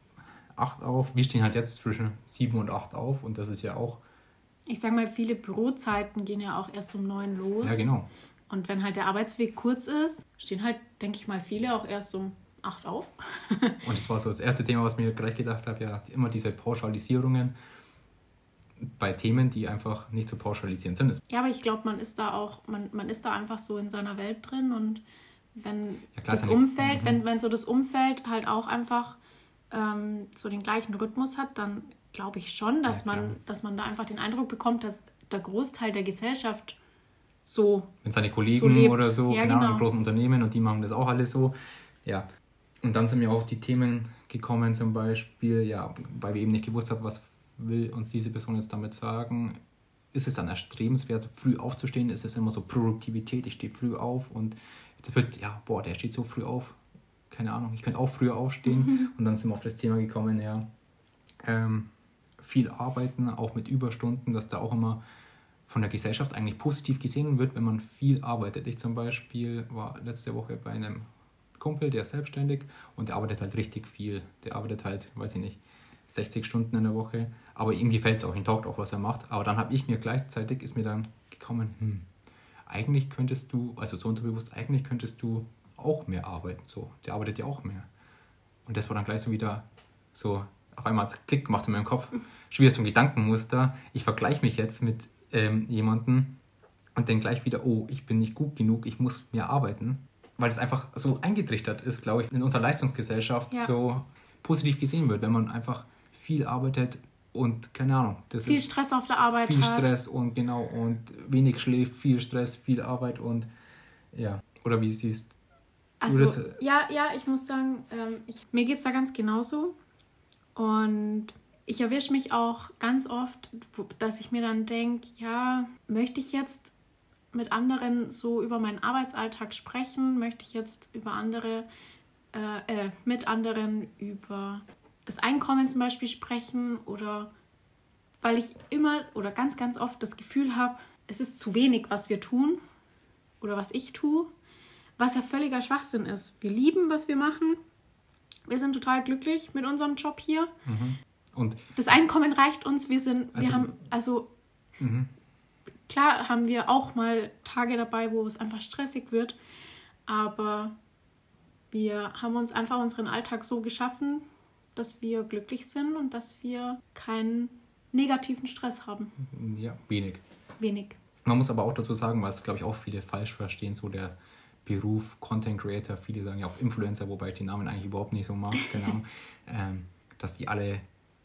acht 0.54 0.82
auf. 0.82 1.14
Wir 1.16 1.24
stehen 1.24 1.42
halt 1.42 1.54
jetzt 1.54 1.78
zwischen 1.78 2.12
sieben 2.24 2.58
und 2.58 2.70
acht 2.70 2.94
auf 2.94 3.24
und 3.24 3.36
das 3.36 3.48
ist 3.48 3.62
ja 3.62 3.74
auch, 3.76 3.98
Ich 4.66 4.78
sag 4.78 4.92
mal, 4.92 5.08
viele 5.08 5.34
Bürozeiten 5.34 6.24
gehen 6.24 6.40
ja 6.40 6.60
auch 6.60 6.72
erst 6.72 6.94
um 6.94 7.06
neun 7.06 7.36
los. 7.36 7.66
ja 7.66 7.74
genau. 7.74 8.08
Und 8.48 8.68
wenn 8.68 8.82
halt 8.82 8.96
der 8.96 9.06
Arbeitsweg 9.06 9.56
kurz 9.56 9.86
ist, 9.86 10.26
stehen 10.36 10.62
halt, 10.62 10.76
denke 11.00 11.18
ich 11.18 11.26
mal, 11.26 11.40
viele 11.40 11.74
auch 11.74 11.86
erst 11.88 12.14
um 12.14 12.32
acht 12.60 12.84
auf. 12.84 13.06
Und 13.86 13.96
das 13.96 14.08
war 14.10 14.18
so 14.18 14.28
das 14.28 14.40
erste 14.40 14.62
Thema, 14.62 14.84
was 14.84 14.98
mir 14.98 15.10
gleich 15.12 15.34
gedacht 15.34 15.66
habe, 15.66 15.82
ja, 15.82 16.02
immer 16.12 16.28
diese 16.28 16.52
Pauschalisierungen 16.52 17.54
bei 18.98 19.12
Themen, 19.12 19.50
die 19.50 19.68
einfach 19.68 20.10
nicht 20.10 20.28
zu 20.28 20.36
pauschalisieren 20.36 20.94
sind. 20.94 21.20
Ja, 21.30 21.40
aber 21.40 21.48
ich 21.48 21.62
glaube, 21.62 21.82
man 21.84 21.98
ist 22.00 22.18
da 22.18 22.32
auch, 22.34 22.66
man, 22.66 22.88
man 22.92 23.08
ist 23.08 23.24
da 23.24 23.32
einfach 23.32 23.58
so 23.58 23.78
in 23.78 23.90
seiner 23.90 24.16
Welt 24.18 24.38
drin 24.42 24.72
und 24.72 25.02
wenn 25.54 25.90
Ja, 26.16 26.22
klar, 26.22 26.36
das 26.36 26.46
Umfeld, 26.46 27.02
Mhm. 27.02 27.06
wenn, 27.06 27.24
wenn 27.24 27.40
so 27.40 27.48
das 27.48 27.64
Umfeld 27.64 28.26
halt 28.26 28.46
auch 28.48 28.66
einfach 28.66 29.16
ähm, 29.70 30.26
so 30.36 30.48
den 30.48 30.62
gleichen 30.62 30.94
Rhythmus 30.94 31.38
hat, 31.38 31.56
dann 31.58 31.82
glaube 32.12 32.38
ich 32.38 32.52
schon, 32.52 32.82
dass 32.82 33.04
Ja, 33.04 33.14
man, 33.14 33.36
dass 33.46 33.62
man 33.62 33.76
da 33.76 33.84
einfach 33.84 34.04
den 34.04 34.18
Eindruck 34.18 34.48
bekommt, 34.48 34.84
dass 34.84 35.00
der 35.30 35.40
Großteil 35.40 35.92
der 35.92 36.02
Gesellschaft 36.02 36.76
so 37.44 37.82
Wenn 38.02 38.12
seine 38.12 38.30
Kollegen 38.30 38.86
So 38.86 38.90
oder 38.90 39.10
so, 39.10 39.32
Ja, 39.34 39.44
genau, 39.44 39.58
genau. 39.60 39.72
in 39.72 39.78
großen 39.78 39.98
Unternehmen 39.98 40.42
und 40.42 40.54
die 40.54 40.60
machen 40.60 40.82
das 40.82 40.92
auch 40.92 41.08
alle 41.08 41.26
so. 41.26 41.54
Ja. 42.04 42.28
Und 42.82 42.94
dann 42.96 43.06
sind 43.06 43.18
mir 43.20 43.30
auch 43.30 43.44
die 43.44 43.60
Themen 43.60 44.08
gekommen, 44.28 44.74
zum 44.74 44.92
Beispiel, 44.92 45.62
ja, 45.62 45.94
weil 46.20 46.34
wir 46.34 46.42
eben 46.42 46.52
nicht 46.52 46.64
gewusst 46.64 46.90
haben, 46.90 47.02
was 47.04 47.22
will 47.68 47.90
uns 47.92 48.10
diese 48.10 48.30
Person 48.30 48.56
jetzt 48.56 48.72
damit 48.72 48.94
sagen. 48.94 49.58
Ist 50.12 50.28
es 50.28 50.34
dann 50.34 50.48
erstrebenswert, 50.48 51.28
früh 51.34 51.56
aufzustehen? 51.56 52.10
Ist 52.10 52.24
es 52.24 52.36
immer 52.36 52.50
so 52.50 52.60
Produktivität, 52.60 53.46
ich 53.46 53.54
stehe 53.54 53.72
früh 53.72 53.94
auf 53.96 54.30
und 54.30 54.56
es 55.02 55.14
wird, 55.14 55.40
ja, 55.40 55.62
boah, 55.64 55.82
der 55.82 55.94
steht 55.94 56.12
so 56.12 56.22
früh 56.22 56.44
auf. 56.44 56.74
Keine 57.30 57.52
Ahnung, 57.52 57.72
ich 57.74 57.82
könnte 57.82 57.98
auch 57.98 58.08
früher 58.08 58.36
aufstehen. 58.36 59.12
Und 59.18 59.24
dann 59.24 59.36
sind 59.36 59.50
wir 59.50 59.54
auf 59.54 59.62
das 59.62 59.76
Thema 59.76 59.96
gekommen, 59.96 60.40
ja, 60.40 60.66
ähm, 61.46 61.88
viel 62.42 62.68
arbeiten, 62.68 63.28
auch 63.28 63.54
mit 63.54 63.68
Überstunden, 63.68 64.32
dass 64.32 64.48
da 64.48 64.58
auch 64.58 64.72
immer 64.72 65.02
von 65.66 65.80
der 65.80 65.90
Gesellschaft 65.90 66.34
eigentlich 66.34 66.58
positiv 66.58 66.98
gesehen 67.00 67.38
wird, 67.38 67.54
wenn 67.54 67.64
man 67.64 67.80
viel 67.80 68.22
arbeitet. 68.22 68.66
Ich 68.66 68.76
zum 68.78 68.94
Beispiel 68.94 69.64
war 69.70 69.98
letzte 70.04 70.34
Woche 70.34 70.56
bei 70.56 70.70
einem 70.70 71.00
Kumpel, 71.58 71.88
der 71.88 72.02
ist 72.02 72.10
selbstständig 72.10 72.64
und 72.94 73.08
der 73.08 73.16
arbeitet 73.16 73.40
halt 73.40 73.56
richtig 73.56 73.88
viel. 73.88 74.20
Der 74.44 74.54
arbeitet 74.54 74.84
halt, 74.84 75.08
weiß 75.14 75.36
ich 75.36 75.40
nicht, 75.40 75.58
60 76.08 76.44
Stunden 76.44 76.76
in 76.76 76.84
der 76.84 76.94
Woche, 76.94 77.30
aber 77.54 77.72
ihm 77.72 77.90
gefällt 77.90 78.18
es 78.18 78.24
auch, 78.24 78.34
ihm 78.34 78.44
taugt 78.44 78.66
auch, 78.66 78.78
was 78.78 78.92
er 78.92 78.98
macht. 78.98 79.30
Aber 79.30 79.44
dann 79.44 79.56
habe 79.56 79.74
ich 79.74 79.88
mir 79.88 79.98
gleichzeitig, 79.98 80.62
ist 80.62 80.76
mir 80.76 80.84
dann 80.84 81.08
gekommen, 81.30 81.74
hm, 81.78 82.00
eigentlich 82.66 83.10
könntest 83.10 83.52
du, 83.52 83.74
also 83.76 83.96
so 83.96 84.08
unterbewusst, 84.08 84.54
eigentlich 84.54 84.84
könntest 84.84 85.22
du 85.22 85.46
auch 85.76 86.06
mehr 86.06 86.26
arbeiten. 86.26 86.62
So, 86.66 86.90
der 87.04 87.14
arbeitet 87.14 87.38
ja 87.38 87.44
auch 87.44 87.64
mehr. 87.64 87.82
Und 88.66 88.76
das 88.76 88.88
war 88.88 88.94
dann 88.94 89.04
gleich 89.04 89.22
so 89.22 89.30
wieder 89.30 89.64
so, 90.12 90.44
auf 90.76 90.86
einmal 90.86 91.06
hat 91.06 91.12
es 91.12 91.26
Klick 91.26 91.46
gemacht 91.46 91.66
in 91.66 91.72
meinem 91.72 91.84
Kopf. 91.84 92.08
Schon 92.50 92.64
wieder 92.64 92.70
so 92.74 92.80
ein 92.80 92.84
Gedankenmuster. 92.84 93.76
Ich 93.92 94.04
vergleiche 94.04 94.42
mich 94.42 94.56
jetzt 94.56 94.82
mit 94.82 95.04
ähm, 95.32 95.66
jemandem, 95.68 96.36
und 96.94 97.08
denke 97.08 97.22
gleich 97.22 97.44
wieder, 97.44 97.64
oh, 97.64 97.86
ich 97.90 98.06
bin 98.06 98.18
nicht 98.18 98.34
gut 98.34 98.56
genug, 98.56 98.86
ich 98.86 98.98
muss 98.98 99.24
mehr 99.32 99.48
arbeiten. 99.48 99.98
Weil 100.38 100.50
es 100.50 100.58
einfach 100.58 100.88
so 100.94 101.18
eingetrichtert 101.22 101.80
ist, 101.82 102.02
glaube 102.02 102.22
ich, 102.22 102.32
in 102.32 102.42
unserer 102.42 102.62
Leistungsgesellschaft 102.62 103.54
Ja. 103.54 103.66
so 103.66 104.04
positiv 104.42 104.78
gesehen 104.78 105.08
wird, 105.08 105.22
wenn 105.22 105.32
man 105.32 105.50
einfach 105.50 105.84
viel 106.12 106.46
arbeitet 106.46 106.98
und 107.32 107.72
keine 107.74 107.96
Ahnung. 107.96 108.22
Das 108.28 108.44
Viel 108.44 108.60
Stress 108.60 108.92
auf 108.92 109.06
der 109.06 109.18
Arbeit 109.18 109.48
viel 109.48 109.62
hat. 109.62 109.78
Stress 109.78 110.08
und 110.08 110.34
genau 110.34 110.64
und 110.64 111.00
wenig 111.28 111.60
schläft, 111.60 111.96
viel 111.96 112.20
Stress, 112.20 112.54
viel 112.56 112.80
Arbeit 112.82 113.18
und 113.18 113.46
ja. 114.16 114.40
Oder 114.64 114.80
wie 114.80 114.92
siehst 114.92 115.32
Also, 115.98 116.18
das- 116.20 116.40
ja, 116.60 116.82
ja, 116.90 117.08
ich 117.16 117.26
muss 117.26 117.46
sagen, 117.46 117.84
ähm, 117.90 118.16
ich, 118.26 118.46
mir 118.52 118.64
geht 118.64 118.78
es 118.78 118.82
da 118.84 118.90
ganz 118.90 119.12
genauso. 119.12 119.74
Und 120.54 121.28
ich 121.64 121.80
erwische 121.80 122.12
mich 122.12 122.32
auch 122.32 122.70
ganz 122.78 123.06
oft, 123.06 123.50
dass 123.98 124.20
ich 124.20 124.30
mir 124.32 124.42
dann 124.42 124.66
denke, 124.66 125.08
ja, 125.16 125.68
möchte 125.88 126.20
ich 126.20 126.32
jetzt 126.32 126.72
mit 127.32 127.50
anderen 127.52 128.10
so 128.10 128.42
über 128.42 128.58
meinen 128.58 128.82
Arbeitsalltag 128.82 129.54
sprechen? 129.54 130.18
Möchte 130.18 130.44
ich 130.44 130.52
jetzt 130.52 130.90
über 130.94 131.12
andere, 131.12 131.64
äh, 132.34 132.86
äh, 132.86 132.90
mit 133.04 133.26
anderen 133.26 133.88
über 133.98 134.60
das 135.04 135.18
Einkommen 135.18 135.68
zum 135.68 135.80
Beispiel 135.80 136.08
sprechen? 136.08 136.78
Oder 136.86 137.32
weil 138.20 138.38
ich 138.38 138.54
immer 138.70 139.04
oder 139.14 139.30
ganz, 139.30 139.56
ganz 139.56 139.76
oft 139.76 140.02
das 140.02 140.16
Gefühl 140.16 140.54
habe, 140.56 140.76
es 141.08 141.20
ist 141.20 141.38
zu 141.40 141.54
wenig, 141.54 141.86
was 141.90 142.08
wir 142.08 142.20
tun 142.20 142.58
oder 143.40 143.56
was 143.56 143.70
ich 143.72 143.92
tue, 143.92 144.26
was 144.98 145.14
ja 145.16 145.22
völliger 145.22 145.60
Schwachsinn 145.60 146.06
ist. 146.06 146.40
Wir 146.40 146.50
lieben, 146.50 146.88
was 146.90 147.08
wir 147.08 147.16
machen. 147.16 147.56
Wir 148.46 148.58
sind 148.58 148.72
total 148.74 149.02
glücklich 149.02 149.52
mit 149.54 149.64
unserem 149.66 149.96
Job 149.96 150.20
hier. 150.20 150.46
und 151.34 151.56
Das 151.76 151.88
Einkommen 151.88 152.32
reicht 152.32 152.64
uns. 152.66 152.88
Wir 152.88 153.00
sind, 153.00 153.34
Also- 153.34 153.48
wir 153.48 153.54
haben, 153.54 153.72
also 153.90 154.30
klar 155.88 156.28
haben 156.28 156.46
wir 156.46 156.68
auch 156.68 156.94
mal 156.94 157.30
Tage 157.44 157.76
dabei, 157.76 158.12
wo 158.12 158.26
es 158.26 158.36
einfach 158.38 158.60
stressig 158.60 159.10
wird, 159.12 159.36
aber 160.06 160.72
wir 161.70 162.12
haben 162.20 162.36
uns 162.36 162.52
einfach 162.52 162.78
unseren 162.80 163.06
Alltag 163.08 163.44
so 163.44 163.60
geschaffen, 163.60 164.22
dass 164.74 165.02
wir 165.02 165.22
glücklich 165.24 165.66
sind 165.66 165.96
und 165.96 166.14
dass 166.14 166.42
wir 166.42 166.80
keinen 166.94 167.48
negativen 167.92 168.46
Stress 168.46 168.86
haben. 168.86 169.12
ja, 169.58 169.76
wenig. 169.88 170.14
Wenig. 170.60 170.96
Man 171.24 171.36
muss 171.36 171.50
aber 171.50 171.62
auch 171.64 171.72
dazu 171.74 171.94
sagen, 171.94 172.22
was 172.22 172.42
glaube 172.42 172.58
ich 172.58 172.64
auch 172.64 172.74
viele 172.74 173.02
falsch 173.02 173.34
verstehen, 173.34 173.74
so 173.74 173.88
der 173.88 174.16
Beruf 174.64 175.16
Content 175.20 175.58
Creator, 175.58 175.96
viele 175.96 176.22
sagen 176.24 176.38
ja 176.38 176.46
auch 176.46 176.60
Influencer, 176.60 177.08
wobei 177.08 177.28
ich 177.28 177.34
den 177.34 177.46
Namen 177.46 177.68
eigentlich 177.68 177.86
überhaupt 177.86 178.12
nicht 178.12 178.26
so 178.26 178.34
mag, 178.34 178.54
Ahnung, 178.74 179.04
ähm, 179.48 179.86
dass 180.18 180.36
die 180.36 180.48
alle 180.48 180.80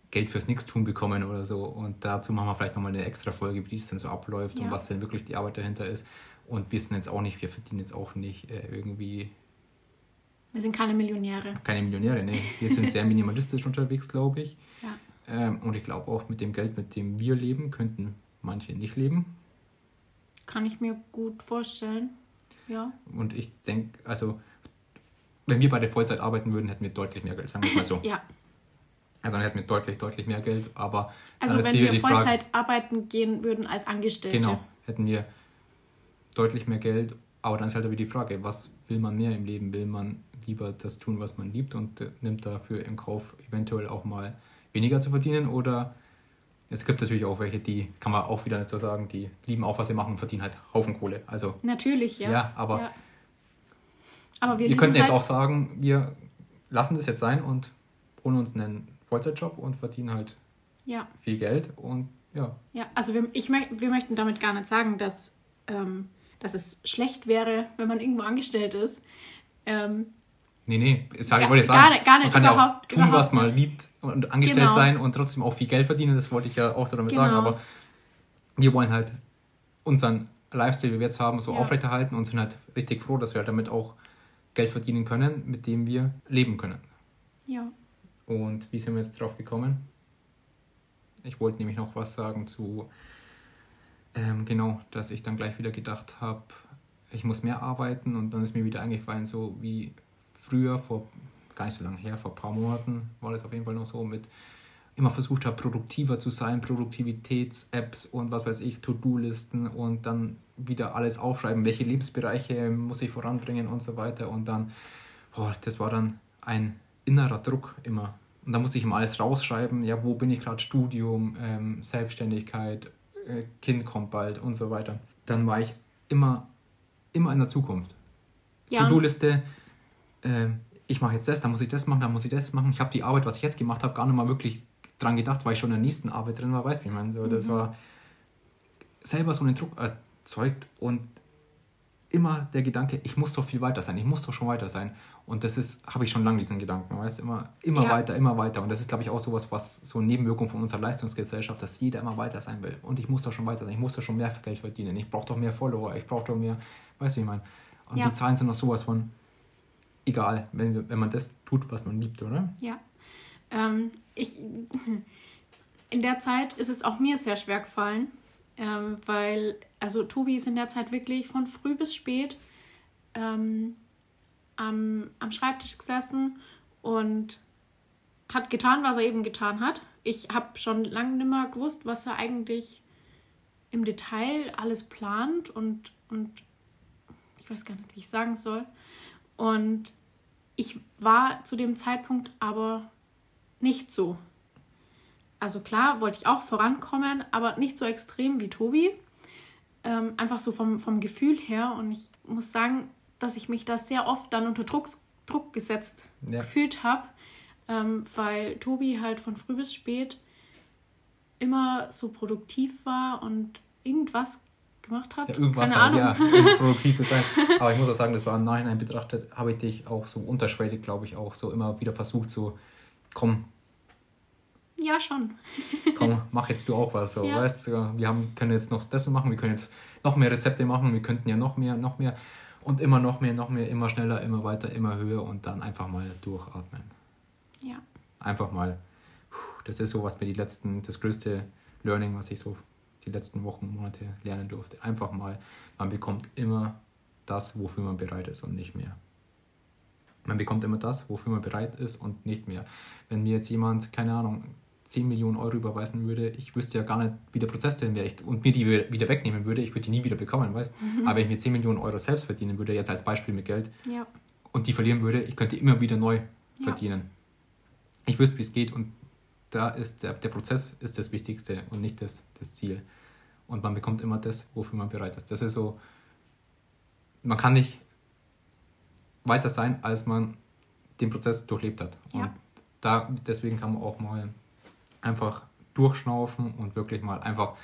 Geld 0.09 0.29
fürs 0.29 0.47
Nichtstun 0.47 0.83
bekommen 0.83 1.23
oder 1.23 1.45
so. 1.45 1.63
Und 1.65 2.03
dazu 2.03 2.33
machen 2.33 2.47
wir 2.47 2.55
vielleicht 2.55 2.75
nochmal 2.75 2.93
eine 2.93 3.05
extra 3.05 3.31
Folge, 3.31 3.69
wie 3.69 3.75
das 3.77 3.87
denn 3.87 3.99
so 3.99 4.09
abläuft 4.09 4.57
Ja. 4.57 4.65
und 4.65 4.71
was 4.71 4.87
denn 4.87 5.01
wirklich 5.01 5.23
die 5.25 5.35
Arbeit 5.35 5.57
dahinter 5.57 5.85
ist. 5.85 6.05
Und 6.47 6.71
wir 6.71 6.79
sind 6.79 6.95
jetzt 6.95 7.09
auch 7.09 7.21
nicht, 7.21 7.41
wir 7.41 7.49
verdienen 7.49 7.79
jetzt 7.79 7.93
auch 7.93 8.15
nicht 8.15 8.49
äh, 8.49 8.67
irgendwie 8.75 9.29
Wir 10.57 10.63
sind 10.63 10.75
keine 10.75 10.95
Millionäre. 10.95 11.53
keine 11.63 11.83
Millionäre, 11.83 12.23
ne? 12.23 12.39
Wir 12.59 12.67
sind 12.71 12.89
sehr 12.89 13.05
minimalistisch 13.05 13.63
unterwegs, 13.67 14.09
glaube 14.09 14.41
ich. 14.41 14.57
Ja. 14.81 14.97
Ähm, 15.27 15.59
und 15.61 15.75
ich 15.75 15.83
glaube 15.83 16.09
auch 16.11 16.29
mit 16.29 16.41
dem 16.41 16.51
Geld, 16.51 16.75
mit 16.75 16.95
dem 16.95 17.19
wir 17.19 17.35
leben, 17.35 17.69
könnten 17.69 18.15
manche 18.41 18.73
nicht 18.73 18.95
leben. 18.95 19.25
Kann 20.47 20.65
ich 20.65 20.81
mir 20.81 20.99
gut 21.11 21.43
vorstellen. 21.43 22.09
Ja. 22.67 22.91
Und 23.15 23.35
ich 23.37 23.51
denke, 23.67 23.99
also, 24.03 24.41
wenn 25.45 25.59
wir 25.61 25.69
beide 25.69 25.89
Vollzeit 25.89 26.19
arbeiten 26.21 26.51
würden, 26.53 26.69
hätten 26.69 26.83
wir 26.83 26.89
deutlich 26.89 27.23
mehr 27.23 27.35
Geld, 27.35 27.49
sagen 27.49 27.63
wir 27.63 27.75
mal 27.75 27.83
so. 27.83 27.99
Ja. 28.01 28.23
Also, 29.21 29.37
dann 29.37 29.45
hätten 29.45 29.59
wir 29.59 29.67
deutlich, 29.67 29.99
deutlich 29.99 30.25
mehr 30.25 30.41
Geld, 30.41 30.71
aber 30.73 31.13
Also 31.39 31.55
wenn 31.63 31.71
wir 31.75 31.91
die 31.91 31.99
Frage- 31.99 32.15
Vollzeit 32.15 32.45
arbeiten 32.51 33.07
gehen 33.09 33.43
würden 33.43 33.67
als 33.67 33.85
Angestellte. 33.85 34.39
Genau, 34.39 34.59
hätten 34.87 35.05
wir 35.05 35.23
deutlich 36.33 36.65
mehr 36.65 36.79
Geld, 36.79 37.13
aber 37.47 37.57
dann 37.57 37.67
ist 37.67 37.75
halt 37.75 37.85
wieder 37.85 37.95
die 37.95 38.05
Frage, 38.05 38.43
was 38.43 38.71
will 38.87 38.99
man 38.99 39.15
mehr 39.15 39.35
im 39.35 39.45
Leben? 39.45 39.73
Will 39.73 39.85
man 39.85 40.23
lieber 40.45 40.71
das 40.71 40.99
tun, 40.99 41.19
was 41.19 41.37
man 41.37 41.51
liebt 41.51 41.75
und 41.75 42.01
äh, 42.01 42.11
nimmt 42.21 42.45
dafür 42.45 42.85
in 42.85 42.95
Kauf, 42.95 43.35
eventuell 43.47 43.87
auch 43.87 44.05
mal 44.05 44.35
weniger 44.73 45.01
zu 45.01 45.09
verdienen? 45.09 45.47
Oder 45.47 45.95
es 46.69 46.85
gibt 46.85 47.01
natürlich 47.01 47.25
auch 47.25 47.39
welche, 47.39 47.59
die, 47.59 47.89
kann 47.99 48.11
man 48.11 48.23
auch 48.23 48.45
wieder 48.45 48.57
nicht 48.57 48.69
so 48.69 48.77
sagen, 48.77 49.07
die 49.07 49.29
lieben 49.45 49.63
auch, 49.63 49.77
was 49.79 49.87
sie 49.87 49.93
machen 49.93 50.11
und 50.13 50.17
verdienen 50.17 50.41
halt 50.41 50.57
Haufen 50.73 50.97
Kohle. 50.99 51.23
Also, 51.27 51.55
Natürlich, 51.63 52.19
ja. 52.19 52.31
Ja, 52.31 52.53
aber- 52.55 52.81
Ja. 52.81 52.91
Aber 54.39 54.59
wir, 54.59 54.69
wir, 54.69 54.77
könnten 54.77 54.97
jetzt 54.97 55.09
halt, 55.09 55.13
auch 55.19 55.21
sagen, 55.23 55.77
wir 55.79 56.15
lassen 56.69 56.95
das 56.95 57.07
jetzt 57.07 57.19
sein 57.19 57.41
und 57.41 57.71
holen 58.23 58.37
uns 58.37 58.55
einen 58.55 58.87
Vollzeitjob 59.07 59.57
und 59.57 59.75
verdienen 59.75 60.13
halt 60.13 60.37
Ja, 60.85 61.07
viel 61.21 61.37
Geld 61.39 61.69
und 61.77 62.09
ja, 62.33 62.55
ja. 62.73 62.85
Also 62.93 63.13
wir, 63.15 63.27
ich 63.33 63.49
wir 63.49 63.89
möchten 63.89 64.15
damit 64.15 64.39
gar 64.39 64.53
nicht 64.53 64.67
sagen, 64.67 64.97
dass, 64.99 65.33
ähm, 65.67 66.09
dass 66.39 66.53
es 66.53 66.79
schlecht 66.83 67.27
wäre, 67.27 67.65
wenn 67.77 67.87
man 67.87 67.99
irgendwo 67.99 68.23
angestellt 68.23 68.73
ist. 68.73 69.01
Ähm, 69.65 70.07
Nee, 70.69 70.77
nee, 70.79 71.07
das 71.17 71.31
wollte 71.31 71.47
Gar- 71.47 71.55
ich 71.55 71.65
sagen. 71.65 71.79
gar 71.81 71.89
nicht- 71.91 72.05
gar 72.05 72.17
nicht, 72.19 72.23
man 72.25 72.33
kann 72.33 72.43
ja 72.43 72.49
auch 72.51 72.55
überhaupt- 72.55 72.89
tun, 72.89 73.07
was 73.11 73.31
man 73.31 73.55
liebt 73.55 73.87
und 74.01 74.33
angestellt 74.33 74.63
Genau. 74.63 74.75
sein 74.75 74.97
und 74.97 75.13
trotzdem 75.15 75.41
auch 75.41 75.53
viel 75.53 75.67
Geld 75.67 75.85
verdienen. 75.85 76.13
Das 76.15 76.29
wollte 76.29 76.49
ich 76.49 76.57
ja 76.57 76.75
auch 76.75 76.87
so 76.87 76.97
damit 76.97 77.15
sagen. 77.15 77.29
Genau. 77.29 77.39
Aber 77.47 77.61
wir 78.57 78.73
wollen 78.73 78.91
halt 78.91 79.13
unseren 79.85 80.27
Lifestyle, 80.51 80.91
wie 80.93 80.99
wir 80.99 81.05
jetzt 81.05 81.21
haben, 81.21 81.39
so 81.39 81.53
Ja. 81.53 81.59
aufrechterhalten 81.59 82.15
und 82.15 82.25
sind 82.25 82.37
halt 82.39 82.57
richtig 82.75 83.01
froh, 83.01 83.15
dass 83.17 83.33
wir 83.33 83.39
halt 83.39 83.47
damit 83.47 83.69
auch 83.69 83.93
Geld 84.55 84.69
verdienen 84.69 85.05
können, 85.05 85.43
mit 85.45 85.67
dem 85.67 85.87
wir 85.87 86.11
leben 86.27 86.57
können. 86.57 86.79
ja. 87.45 87.71
Und 88.25 88.67
wie 88.73 88.79
sind 88.79 88.93
wir 88.93 89.01
jetzt 89.01 89.21
drauf 89.21 89.37
gekommen? 89.37 89.87
Ich 91.23 91.39
wollte 91.39 91.59
nämlich 91.59 91.77
noch 91.77 91.95
was 91.95 92.13
sagen 92.13 92.45
zu, 92.45 92.89
ähm, 94.17 94.45
genau, 94.45 94.81
dass 94.91 95.11
ich 95.11 95.21
dann 95.21 95.37
gleich 95.37 95.59
wieder 95.59 95.71
gedacht 95.71 96.15
habe, 96.19 96.43
ich 97.11 97.23
muss 97.23 97.43
mehr 97.43 97.61
arbeiten 97.61 98.15
und 98.15 98.31
dann 98.31 98.43
ist 98.43 98.55
mir 98.55 98.65
wieder 98.65 98.81
eingefallen, 98.81 99.25
so 99.25 99.55
wie 99.61 99.93
früher, 100.33 100.79
vor 100.79 101.07
gar 101.55 101.65
nicht 101.65 101.77
so 101.77 101.83
lange 101.83 101.97
her, 101.97 102.17
vor 102.17 102.31
ein 102.31 102.35
paar 102.35 102.51
Monaten 102.51 103.09
war 103.21 103.31
das 103.31 103.45
auf 103.45 103.53
jeden 103.53 103.65
Fall 103.65 103.73
noch 103.73 103.85
so 103.85 104.03
mit, 104.03 104.27
immer 104.95 105.09
versucht 105.11 105.45
habe, 105.45 105.55
produktiver 105.55 106.19
zu 106.19 106.31
sein, 106.31 106.61
Produktivitäts-Apps 106.61 108.07
und 108.07 108.31
was 108.31 108.45
weiß 108.45 108.61
ich, 108.61 108.79
To-Do-Listen 108.79 109.67
und 109.67 110.05
dann 110.05 110.37
wieder 110.57 110.95
alles 110.95 111.19
aufschreiben, 111.19 111.65
welche 111.65 111.83
Lebensbereiche 111.83 112.69
muss 112.71 113.01
ich 113.03 113.11
voranbringen 113.11 113.67
und 113.67 113.83
so 113.83 113.95
weiter 113.95 114.29
und 114.29 114.45
dann, 114.47 114.71
boah, 115.35 115.55
das 115.61 115.79
war 115.79 115.91
dann 115.91 116.19
ein 116.41 116.79
innerer 117.05 117.37
Druck 117.37 117.75
immer. 117.83 118.15
Und 118.45 118.53
da 118.53 118.59
musste 118.59 118.77
ich 118.77 118.83
immer 118.83 118.95
alles 118.95 119.19
rausschreiben, 119.19 119.83
ja, 119.83 120.03
wo 120.03 120.15
bin 120.15 120.31
ich 120.31 120.39
gerade, 120.39 120.59
Studium, 120.59 121.35
ähm, 121.39 121.83
Selbstständigkeit, 121.83 122.89
äh, 123.27 123.43
Kind 123.61 123.85
kommt 123.85 124.11
bald 124.11 124.39
und 124.39 124.55
so 124.55 124.69
weiter. 124.69 124.99
Dann 125.25 125.45
war 125.47 125.59
ich 125.59 125.73
immer, 126.07 126.47
immer 127.13 127.31
in 127.33 127.39
der 127.39 127.47
Zukunft. 127.47 127.93
Ja, 128.69 128.83
To-Do-Liste, 128.83 129.43
äh, 130.21 130.47
ich 130.87 131.01
mache 131.01 131.13
jetzt 131.13 131.27
das, 131.27 131.41
dann 131.41 131.51
muss 131.51 131.61
ich 131.61 131.69
das 131.69 131.87
machen, 131.87 132.01
dann 132.01 132.13
muss 132.13 132.25
ich 132.25 132.31
das 132.31 132.53
machen. 132.53 132.71
Ich 132.71 132.79
habe 132.79 132.89
die 132.91 133.03
Arbeit, 133.03 133.25
was 133.25 133.37
ich 133.37 133.41
jetzt 133.41 133.57
gemacht 133.57 133.83
habe, 133.83 133.93
gar 133.93 134.05
nicht 134.05 134.15
mal 134.15 134.27
wirklich 134.27 134.63
dran 134.99 135.15
gedacht, 135.15 135.45
weil 135.45 135.53
ich 135.53 135.59
schon 135.59 135.69
in 135.69 135.75
der 135.75 135.83
nächsten 135.83 136.09
Arbeit 136.09 136.39
drin 136.39 136.53
war, 136.53 136.63
weißt 136.65 136.81
du, 136.81 136.85
wie 136.85 136.89
ich 136.89 136.95
meine? 136.95 137.13
So, 137.13 137.21
Mhm. 137.23 137.29
Das 137.29 137.47
war 137.47 137.75
selber 139.03 139.33
so 139.33 139.43
einen 139.43 139.55
Druck 139.55 139.77
erzeugt 139.77 140.67
und 140.79 141.01
immer 142.09 142.47
der 142.53 142.61
Gedanke, 142.61 143.01
ich 143.03 143.17
muss 143.17 143.33
doch 143.33 143.43
viel 143.43 143.59
weiter 143.59 143.81
sein, 143.81 143.97
ich 143.97 144.05
muss 144.05 144.21
doch 144.21 144.31
schon 144.33 144.47
weiter 144.47 144.69
sein. 144.69 144.95
Und 145.25 145.43
das 145.43 145.57
ist, 145.57 145.85
habe 145.87 146.05
ich 146.05 146.11
schon 146.11 146.23
lange 146.23 146.37
diesen 146.37 146.57
Gedanken, 146.57 146.97
weißt 146.97 147.19
du, 147.19 147.23
immer, 147.23 147.49
immer 147.61 147.83
Ja. 147.83 147.89
weiter, 147.89 148.15
immer 148.15 148.37
weiter. 148.37 148.61
Und 148.63 148.69
das 148.69 148.79
ist, 148.79 148.87
glaube 148.87 149.03
ich, 149.03 149.09
auch 149.09 149.19
sowas, 149.19 149.51
was 149.51 149.77
so 149.81 149.99
eine 149.99 150.07
Nebenwirkung 150.07 150.47
von 150.49 150.61
unserer 150.61 150.79
Leistungsgesellschaft, 150.79 151.61
dass 151.61 151.79
jeder 151.81 151.99
immer 151.99 152.15
weiter 152.15 152.39
sein 152.39 152.63
will. 152.63 152.77
Und 152.81 152.97
ich 152.99 153.09
muss 153.09 153.23
doch 153.23 153.33
schon 153.33 153.45
weiter 153.45 153.65
sein, 153.65 153.73
ich 153.73 153.79
muss 153.79 153.93
doch 153.93 154.01
schon 154.01 154.15
mehr 154.15 154.33
Geld 154.41 154.59
verdienen, 154.59 154.95
ich 154.95 155.09
brauche 155.09 155.25
doch 155.27 155.35
mehr 155.35 155.51
Follower, 155.51 155.95
ich 155.95 156.07
brauche 156.07 156.23
doch 156.25 156.35
mehr, 156.35 156.57
weißt 156.99 157.15
du, 157.17 157.19
wie 157.19 157.23
ich 157.23 157.27
meine? 157.27 157.41
Und 157.89 157.97
Ja. 157.97 158.07
die 158.07 158.13
Zahlen 158.13 158.37
sind 158.37 158.47
doch 158.47 158.53
sowas 158.55 158.83
von 158.83 159.11
egal, 160.05 160.47
wenn, 160.53 160.87
wenn 160.87 160.99
man 160.99 161.09
das 161.09 161.35
tut, 161.45 161.69
was 161.71 161.85
man 161.85 161.99
liebt, 161.99 162.21
oder? 162.21 162.53
Ja. 162.61 162.79
Ähm, 163.51 163.91
ich, 164.15 164.37
in 165.89 166.01
der 166.01 166.19
Zeit 166.21 166.53
ist 166.53 166.69
es 166.69 166.83
auch 166.83 166.99
mir 166.99 167.17
sehr 167.17 167.35
schwer 167.35 167.59
gefallen, 167.59 168.07
ähm, 168.57 168.97
weil, 169.05 169.59
also 169.79 170.03
Tobi 170.03 170.35
ist 170.35 170.47
in 170.47 170.55
der 170.55 170.69
Zeit 170.69 170.91
wirklich 170.91 171.27
von 171.27 171.47
früh 171.47 171.75
bis 171.75 171.93
spät 171.95 172.37
ähm, 173.13 173.75
am, 174.55 175.11
am 175.19 175.31
Schreibtisch 175.31 175.77
gesessen 175.77 176.39
und 176.81 177.39
hat 178.29 178.49
getan, 178.49 178.83
was 178.83 178.97
er 178.97 179.03
eben 179.03 179.23
getan 179.23 179.59
hat. 179.59 179.81
Ich 180.03 180.29
habe 180.29 180.57
schon 180.57 180.83
lange 180.83 181.17
nicht 181.17 181.27
mehr 181.27 181.47
gewusst, 181.51 181.85
was 181.85 182.05
er 182.05 182.15
eigentlich 182.15 182.81
im 183.71 183.85
Detail 183.85 184.53
alles 184.57 184.83
plant 184.83 185.49
und, 185.49 185.91
und 186.09 186.31
ich 187.39 187.49
weiß 187.49 187.65
gar 187.65 187.75
nicht, 187.75 187.95
wie 187.95 187.99
ich 187.99 188.09
sagen 188.09 188.35
soll. 188.35 188.65
Und 189.35 189.93
ich 190.55 190.79
war 190.99 191.43
zu 191.43 191.55
dem 191.55 191.75
Zeitpunkt 191.75 192.31
aber 192.39 192.89
nicht 193.59 193.91
so. 193.91 194.17
Also 195.39 195.59
klar, 195.59 196.01
wollte 196.01 196.17
ich 196.19 196.27
auch 196.27 196.41
vorankommen, 196.41 197.23
aber 197.31 197.57
nicht 197.57 197.77
so 197.77 197.85
extrem 197.85 198.39
wie 198.39 198.49
Tobi. 198.49 198.91
Ähm, 199.83 200.13
einfach 200.17 200.39
so 200.39 200.51
vom, 200.51 200.79
vom 200.79 200.99
Gefühl 200.99 201.37
her. 201.37 201.75
Und 201.77 201.91
ich 201.91 202.09
muss 202.25 202.51
sagen, 202.51 202.89
dass 203.19 203.35
ich 203.37 203.47
mich 203.49 203.63
da 203.65 203.77
sehr 203.77 204.07
oft 204.07 204.33
dann 204.33 204.47
unter 204.47 204.63
Druck, 204.63 204.87
Druck 205.25 205.53
gesetzt 205.53 206.05
Ja. 206.27 206.41
gefühlt 206.41 206.83
habe, 206.83 207.03
ähm, 207.67 208.05
weil 208.15 208.55
Tobi 208.57 208.99
halt 209.01 209.19
von 209.19 209.35
früh 209.37 209.55
bis 209.55 209.73
spät 209.73 210.17
immer 211.39 211.91
so 211.91 212.09
produktiv 212.09 212.83
war 212.85 213.21
und 213.21 213.59
irgendwas 213.83 214.41
gemacht 214.81 215.15
hat. 215.17 215.29
Ja, 215.29 215.35
irgendwas 215.37 215.71
Keine 215.71 215.83
halt, 215.83 216.01
Ahnung. 216.19 216.45
ja, 216.47 216.55
produktiv 216.57 216.97
zu 216.97 217.03
sein. 217.03 217.23
Aber 217.59 217.73
ich 217.73 217.79
muss 217.79 217.89
auch 217.89 217.95
sagen, 217.95 218.13
das 218.13 218.25
war 218.25 218.35
im 218.37 218.43
Nachhinein 218.43 218.77
betrachtet, 218.77 219.29
habe 219.35 219.51
ich 219.51 219.57
dich 219.59 219.87
auch 219.87 220.05
so 220.07 220.19
unterschwellig, 220.19 220.81
glaube 220.81 221.05
ich, 221.05 221.15
auch 221.15 221.35
so 221.35 221.51
immer 221.51 221.79
wieder 221.79 221.93
versucht, 221.93 222.31
so, 222.31 222.57
komm, 223.13 223.45
Ja, 224.77 224.99
schon. 224.99 225.31
komm, 225.97 226.21
mach 226.31 226.49
jetzt 226.49 226.69
du 226.69 226.75
auch 226.75 226.93
was. 226.93 227.13
So, 227.13 227.23
Ja. 227.23 227.41
weißt 227.41 227.67
du, 227.67 227.97
wir 227.97 228.07
haben, 228.07 228.33
können 228.35 228.51
jetzt 228.51 228.71
noch 228.71 228.83
das 228.83 229.07
machen, 229.09 229.31
wir 229.31 229.37
können 229.37 229.53
jetzt 229.53 229.73
noch 230.03 230.15
mehr 230.15 230.31
Rezepte 230.31 230.65
machen, 230.65 230.93
wir 230.93 231.01
könnten 231.01 231.27
ja 231.29 231.35
noch 231.35 231.57
mehr, 231.57 231.75
noch 231.75 231.97
mehr 231.99 232.15
und 232.61 232.81
immer 232.81 232.99
noch 232.99 233.19
mehr, 233.21 233.33
noch 233.33 233.49
mehr, 233.49 233.69
immer 233.69 233.89
schneller, 233.89 234.21
immer 234.21 234.43
weiter, 234.43 234.71
immer 234.71 234.97
höher 234.97 235.23
und 235.23 235.45
dann 235.45 235.61
einfach 235.61 235.87
mal 235.87 236.09
durchatmen. 236.21 236.83
Ja. 237.61 237.77
Einfach 238.19 238.51
mal, 238.51 238.77
das 239.65 239.79
ist 239.79 239.91
so, 239.91 240.03
was 240.03 240.19
mir 240.19 240.27
die 240.27 240.33
letzten, 240.33 240.83
das 240.83 240.99
größte 240.99 241.45
Learning, 241.83 242.15
was 242.15 242.29
ich 242.29 242.39
so 242.39 242.55
die 243.05 243.11
letzten 243.11 243.43
Wochen, 243.43 243.73
Monate 243.73 244.05
lernen 244.23 244.47
durfte. 244.47 244.81
Einfach 244.83 245.11
mal, 245.11 245.39
man 245.77 245.89
bekommt 245.89 246.27
immer 246.35 246.75
das, 247.25 247.57
wofür 247.57 247.83
man 247.83 247.97
bereit 247.97 248.27
ist 248.27 248.43
und 248.43 248.53
nicht 248.55 248.75
mehr. 248.75 248.95
Man 250.25 250.37
bekommt 250.37 250.63
immer 250.65 250.77
das, 250.77 251.09
wofür 251.09 251.31
man 251.31 251.41
bereit 251.41 251.75
ist 251.77 251.95
und 251.97 252.25
nicht 252.25 252.47
mehr. 252.47 252.65
Wenn 253.09 253.23
mir 253.23 253.33
jetzt 253.33 253.49
jemand, 253.49 253.93
keine 253.93 254.13
Ahnung, 254.13 254.43
10 254.87 255.07
Millionen 255.07 255.37
Euro 255.37 255.55
überweisen 255.57 256.07
würde, 256.07 256.29
ich 256.29 256.55
wüsste 256.55 256.77
ja 256.77 256.83
gar 256.83 256.97
nicht, 256.97 257.13
wie 257.33 257.39
der 257.39 257.47
Prozess 257.47 257.75
denn 257.77 257.93
wäre 257.93 258.09
und 258.25 258.43
mir 258.43 258.51
die 258.53 258.65
wieder 258.65 259.09
wegnehmen 259.09 259.43
würde, 259.45 259.61
ich 259.61 259.71
würde 259.71 259.81
die 259.81 259.91
nie 259.91 260.03
wieder 260.03 260.15
bekommen, 260.15 260.53
weißt 260.53 260.73
Aber 261.05 261.15
wenn 261.17 261.23
ich 261.23 261.29
mir 261.29 261.37
10 261.39 261.51
Millionen 261.51 261.77
Euro 261.77 261.97
selbst 261.97 262.25
verdienen 262.25 262.57
würde, 262.57 262.73
jetzt 262.73 262.89
als 262.89 263.03
Beispiel 263.03 263.33
mit 263.33 263.45
Geld, 263.45 263.69
Ja. 263.85 264.07
und 264.53 264.65
die 264.67 264.73
verlieren 264.73 265.01
würde, 265.01 265.21
ich 265.21 265.35
könnte 265.35 265.57
immer 265.57 265.79
wieder 265.81 265.97
neu 265.97 266.15
Ja. 266.15 266.23
verdienen. 266.63 267.09
Ich 268.05 268.17
wüsste, 268.17 268.37
wie 268.37 268.41
es 268.43 268.53
geht 268.53 268.71
und 268.71 268.93
da 269.49 269.69
ist 269.69 270.03
der, 270.03 270.13
der 270.13 270.29
Prozess 270.29 270.75
ist 270.79 270.97
das 270.97 271.11
Wichtigste 271.11 271.63
und 271.69 271.81
nicht 271.81 272.01
das, 272.01 272.23
das 272.39 272.53
Ziel. 272.53 272.81
Und 273.47 273.63
man 273.63 273.73
bekommt 273.73 274.01
immer 274.01 274.17
das, 274.17 274.47
wofür 274.55 274.77
man 274.77 274.89
bereit 274.89 275.15
ist. 275.17 275.29
Das 275.31 275.41
ist 275.41 275.53
so, 275.53 275.79
man 277.23 277.37
kann 277.37 277.53
nicht 277.53 277.79
weiter 279.25 279.49
sein, 279.49 279.79
als 279.83 280.05
man 280.05 280.35
den 281.01 281.09
Prozess 281.09 281.45
durchlebt 281.45 281.81
hat. 281.81 281.97
Ja. 282.13 282.21
Und 282.23 282.31
da, 282.81 283.09
deswegen 283.25 283.57
kann 283.57 283.73
man 283.73 283.83
auch 283.83 283.99
mal 283.99 284.29
einfach 285.07 285.43
durchschnaufen 285.73 286.53
und 286.55 286.75
wirklich 286.75 287.01
mal 287.01 287.19
einfach 287.19 287.55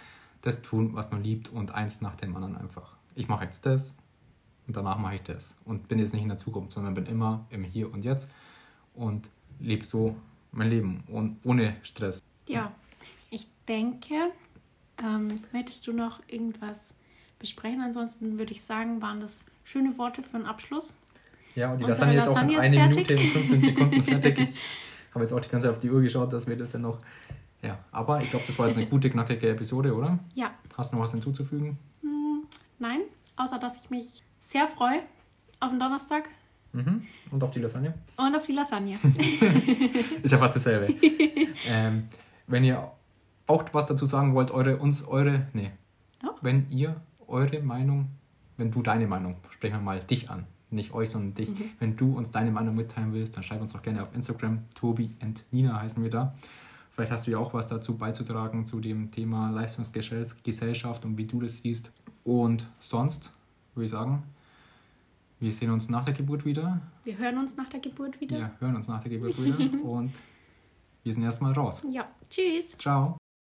das 0.42 0.62
tun, 0.62 0.92
was 0.94 1.12
man 1.12 1.24
liebt 1.24 1.50
und 1.50 1.74
eins 1.74 2.02
nach 2.02 2.16
dem 2.16 2.36
anderen 2.36 2.58
einfach. 2.58 2.94
Ich 3.16 3.28
mache 3.28 3.46
jetzt 3.46 3.66
das 3.66 3.96
und 4.68 4.76
danach 4.76 4.98
mache 4.98 5.16
ich 5.16 5.24
das 5.24 5.56
und 5.66 5.88
bin 5.88 6.00
jetzt 6.00 6.14
nicht 6.14 6.24
in 6.24 6.30
der 6.30 6.38
Zukunft, 6.38 6.74
sondern 6.74 6.94
bin 6.94 7.06
immer 7.06 7.46
im 7.50 7.64
Hier 7.64 7.92
und 7.92 8.04
Jetzt 8.04 8.30
und 8.94 9.30
lebe 9.60 9.86
so 9.86 10.16
mein 10.52 10.70
Leben 10.70 11.04
und 11.08 11.38
ohne 11.44 11.76
Stress. 11.84 12.22
Ja. 12.48 12.72
Ich 13.30 13.48
denke, 13.68 14.14
ähm, 15.04 15.40
möchtest 15.52 15.88
du 15.88 15.94
noch 15.94 16.20
irgendwas 16.28 16.94
besprechen? 17.40 17.82
Ansonsten 17.82 18.38
würde 18.38 18.52
ich 18.52 18.62
sagen, 18.62 19.02
waren 19.02 19.20
das 19.20 19.48
schöne 19.64 19.98
Worte 19.98 20.22
für 20.22 20.38
einen 20.38 20.46
Abschluss. 20.46 20.96
Ja, 21.56 21.72
und 21.72 21.80
die 21.80 21.86
Unsere 21.86 22.14
Lasagne 22.14 22.18
ist 22.18 22.28
auch 22.28 22.42
in 22.42 22.50
Lasagne 22.50 22.58
ist 22.58 22.64
eine 22.64 22.94
fertig. 22.94 23.10
Minute 23.10 23.40
und 23.40 23.48
15 23.50 23.64
Sekunden 23.64 24.04
fertig. 24.04 24.50
Ich 25.14 25.16
habe 25.16 25.26
jetzt 25.26 25.34
auch 25.34 25.40
die 25.40 25.50
ganze 25.50 25.68
Zeit 25.68 25.76
auf 25.76 25.80
die 25.80 25.92
Uhr 25.92 26.02
geschaut, 26.02 26.34
dass 26.34 26.48
wir 26.48 26.58
das 26.58 26.74
ja 26.74 26.80
noch. 26.80 26.98
Ja, 27.62 27.78
aber 27.92 28.22
ich 28.22 28.32
glaube, 28.32 28.46
das 28.48 28.58
war 28.58 28.68
jetzt 28.68 28.78
eine 28.78 28.88
gute, 28.88 29.12
knackige 29.12 29.50
Episode, 29.50 29.94
oder? 29.94 30.18
Ja. 30.34 30.52
Hast 30.76 30.92
du 30.92 30.96
noch 30.96 31.04
was 31.04 31.12
hinzuzufügen? 31.12 31.78
Hm, 32.02 32.44
nein, 32.80 33.02
außer 33.38 33.60
dass 33.60 33.78
ich 33.78 33.92
mich 33.92 34.24
sehr 34.40 34.68
freue 34.68 35.04
auf 35.60 35.70
den 35.70 35.80
Donnerstag 35.80 36.30
Mhm. 36.74 37.04
Und 37.30 37.44
auf 37.44 37.52
die 37.52 37.60
Lasagne? 37.60 37.94
und 38.18 38.36
auf 38.36 38.48
die 38.48 38.54
Lasagne. 38.54 38.96
Ist 40.24 40.32
ja 40.32 40.40
fast 40.40 40.56
dasselbe. 40.56 40.92
ähm, 41.68 42.10
wenn 42.48 42.64
ihr 42.64 42.92
auch 43.46 43.64
was 43.74 43.86
dazu 43.86 44.08
sagen 44.08 44.34
wollt, 44.34 44.50
eure, 44.50 44.78
uns, 44.78 45.06
eure, 45.06 45.46
nee. 45.54 45.70
Doch. 46.20 46.42
Wenn 46.42 46.72
ihr 46.72 47.00
eure 47.28 47.62
Meinung, 47.62 48.10
wenn 48.58 48.72
du 48.72 48.82
deine 48.82 49.06
Meinung, 49.06 49.36
sprechen 49.52 49.76
wir 49.76 49.82
mal 49.82 50.00
dich 50.00 50.32
an, 50.32 50.48
nicht 50.74 50.94
euch, 50.94 51.10
sondern 51.10 51.34
dich. 51.34 51.50
Wenn 51.80 51.96
du 51.96 52.18
uns 52.18 52.32
deine 52.32 52.52
Meinung 52.52 52.76
mitteilen 52.76 53.14
willst, 53.14 53.36
dann 53.36 53.44
schreib 53.44 53.62
uns 53.62 53.74
doch 53.74 53.82
gerne 53.82 54.04
auf 54.04 54.14
Instagram. 54.14 54.60
Tobi 54.76 55.12
und 55.22 55.44
Nina 55.52 55.80
heißen 55.82 56.02
wir 56.04 56.10
da. 56.10 56.34
Vielleicht 56.92 57.12
hast 57.12 57.26
du 57.26 57.32
ja 57.32 57.40
auch 57.40 57.54
was 57.54 57.68
dazu 57.68 57.98
beizutragen 57.98 58.66
zu 58.66 58.80
dem 58.80 59.10
Thema 59.10 59.50
Leistungsgesellschaft 59.50 61.06
und 61.06 61.18
wie 61.18 61.26
du 61.26 61.40
das 61.42 61.58
siehst. 61.58 61.92
Und 62.24 62.68
sonst 62.80 63.34
würde 63.74 63.86
ich 63.86 63.92
sagen, 63.92 64.24
wir 65.40 65.52
sehen 65.52 65.72
uns 65.72 65.90
nach 65.90 66.06
der 66.06 66.14
Geburt 66.14 66.46
wieder. 66.46 66.80
Wir 67.04 67.18
hören 67.18 67.38
uns 67.40 67.58
nach 67.58 67.70
der 67.70 67.80
Geburt 67.80 68.22
wieder. 68.22 68.38
Wir 68.38 68.52
hören 68.60 68.76
uns 68.76 68.88
nach 68.88 69.02
der 69.02 69.12
Geburt 69.12 69.44
wieder. 69.44 69.84
und 69.84 70.14
wir 71.04 71.14
sind 71.14 71.24
erstmal 71.24 71.54
raus. 71.54 71.82
ja. 71.90 72.08
Tschüss. 72.30 72.78
Ciao. 72.78 73.18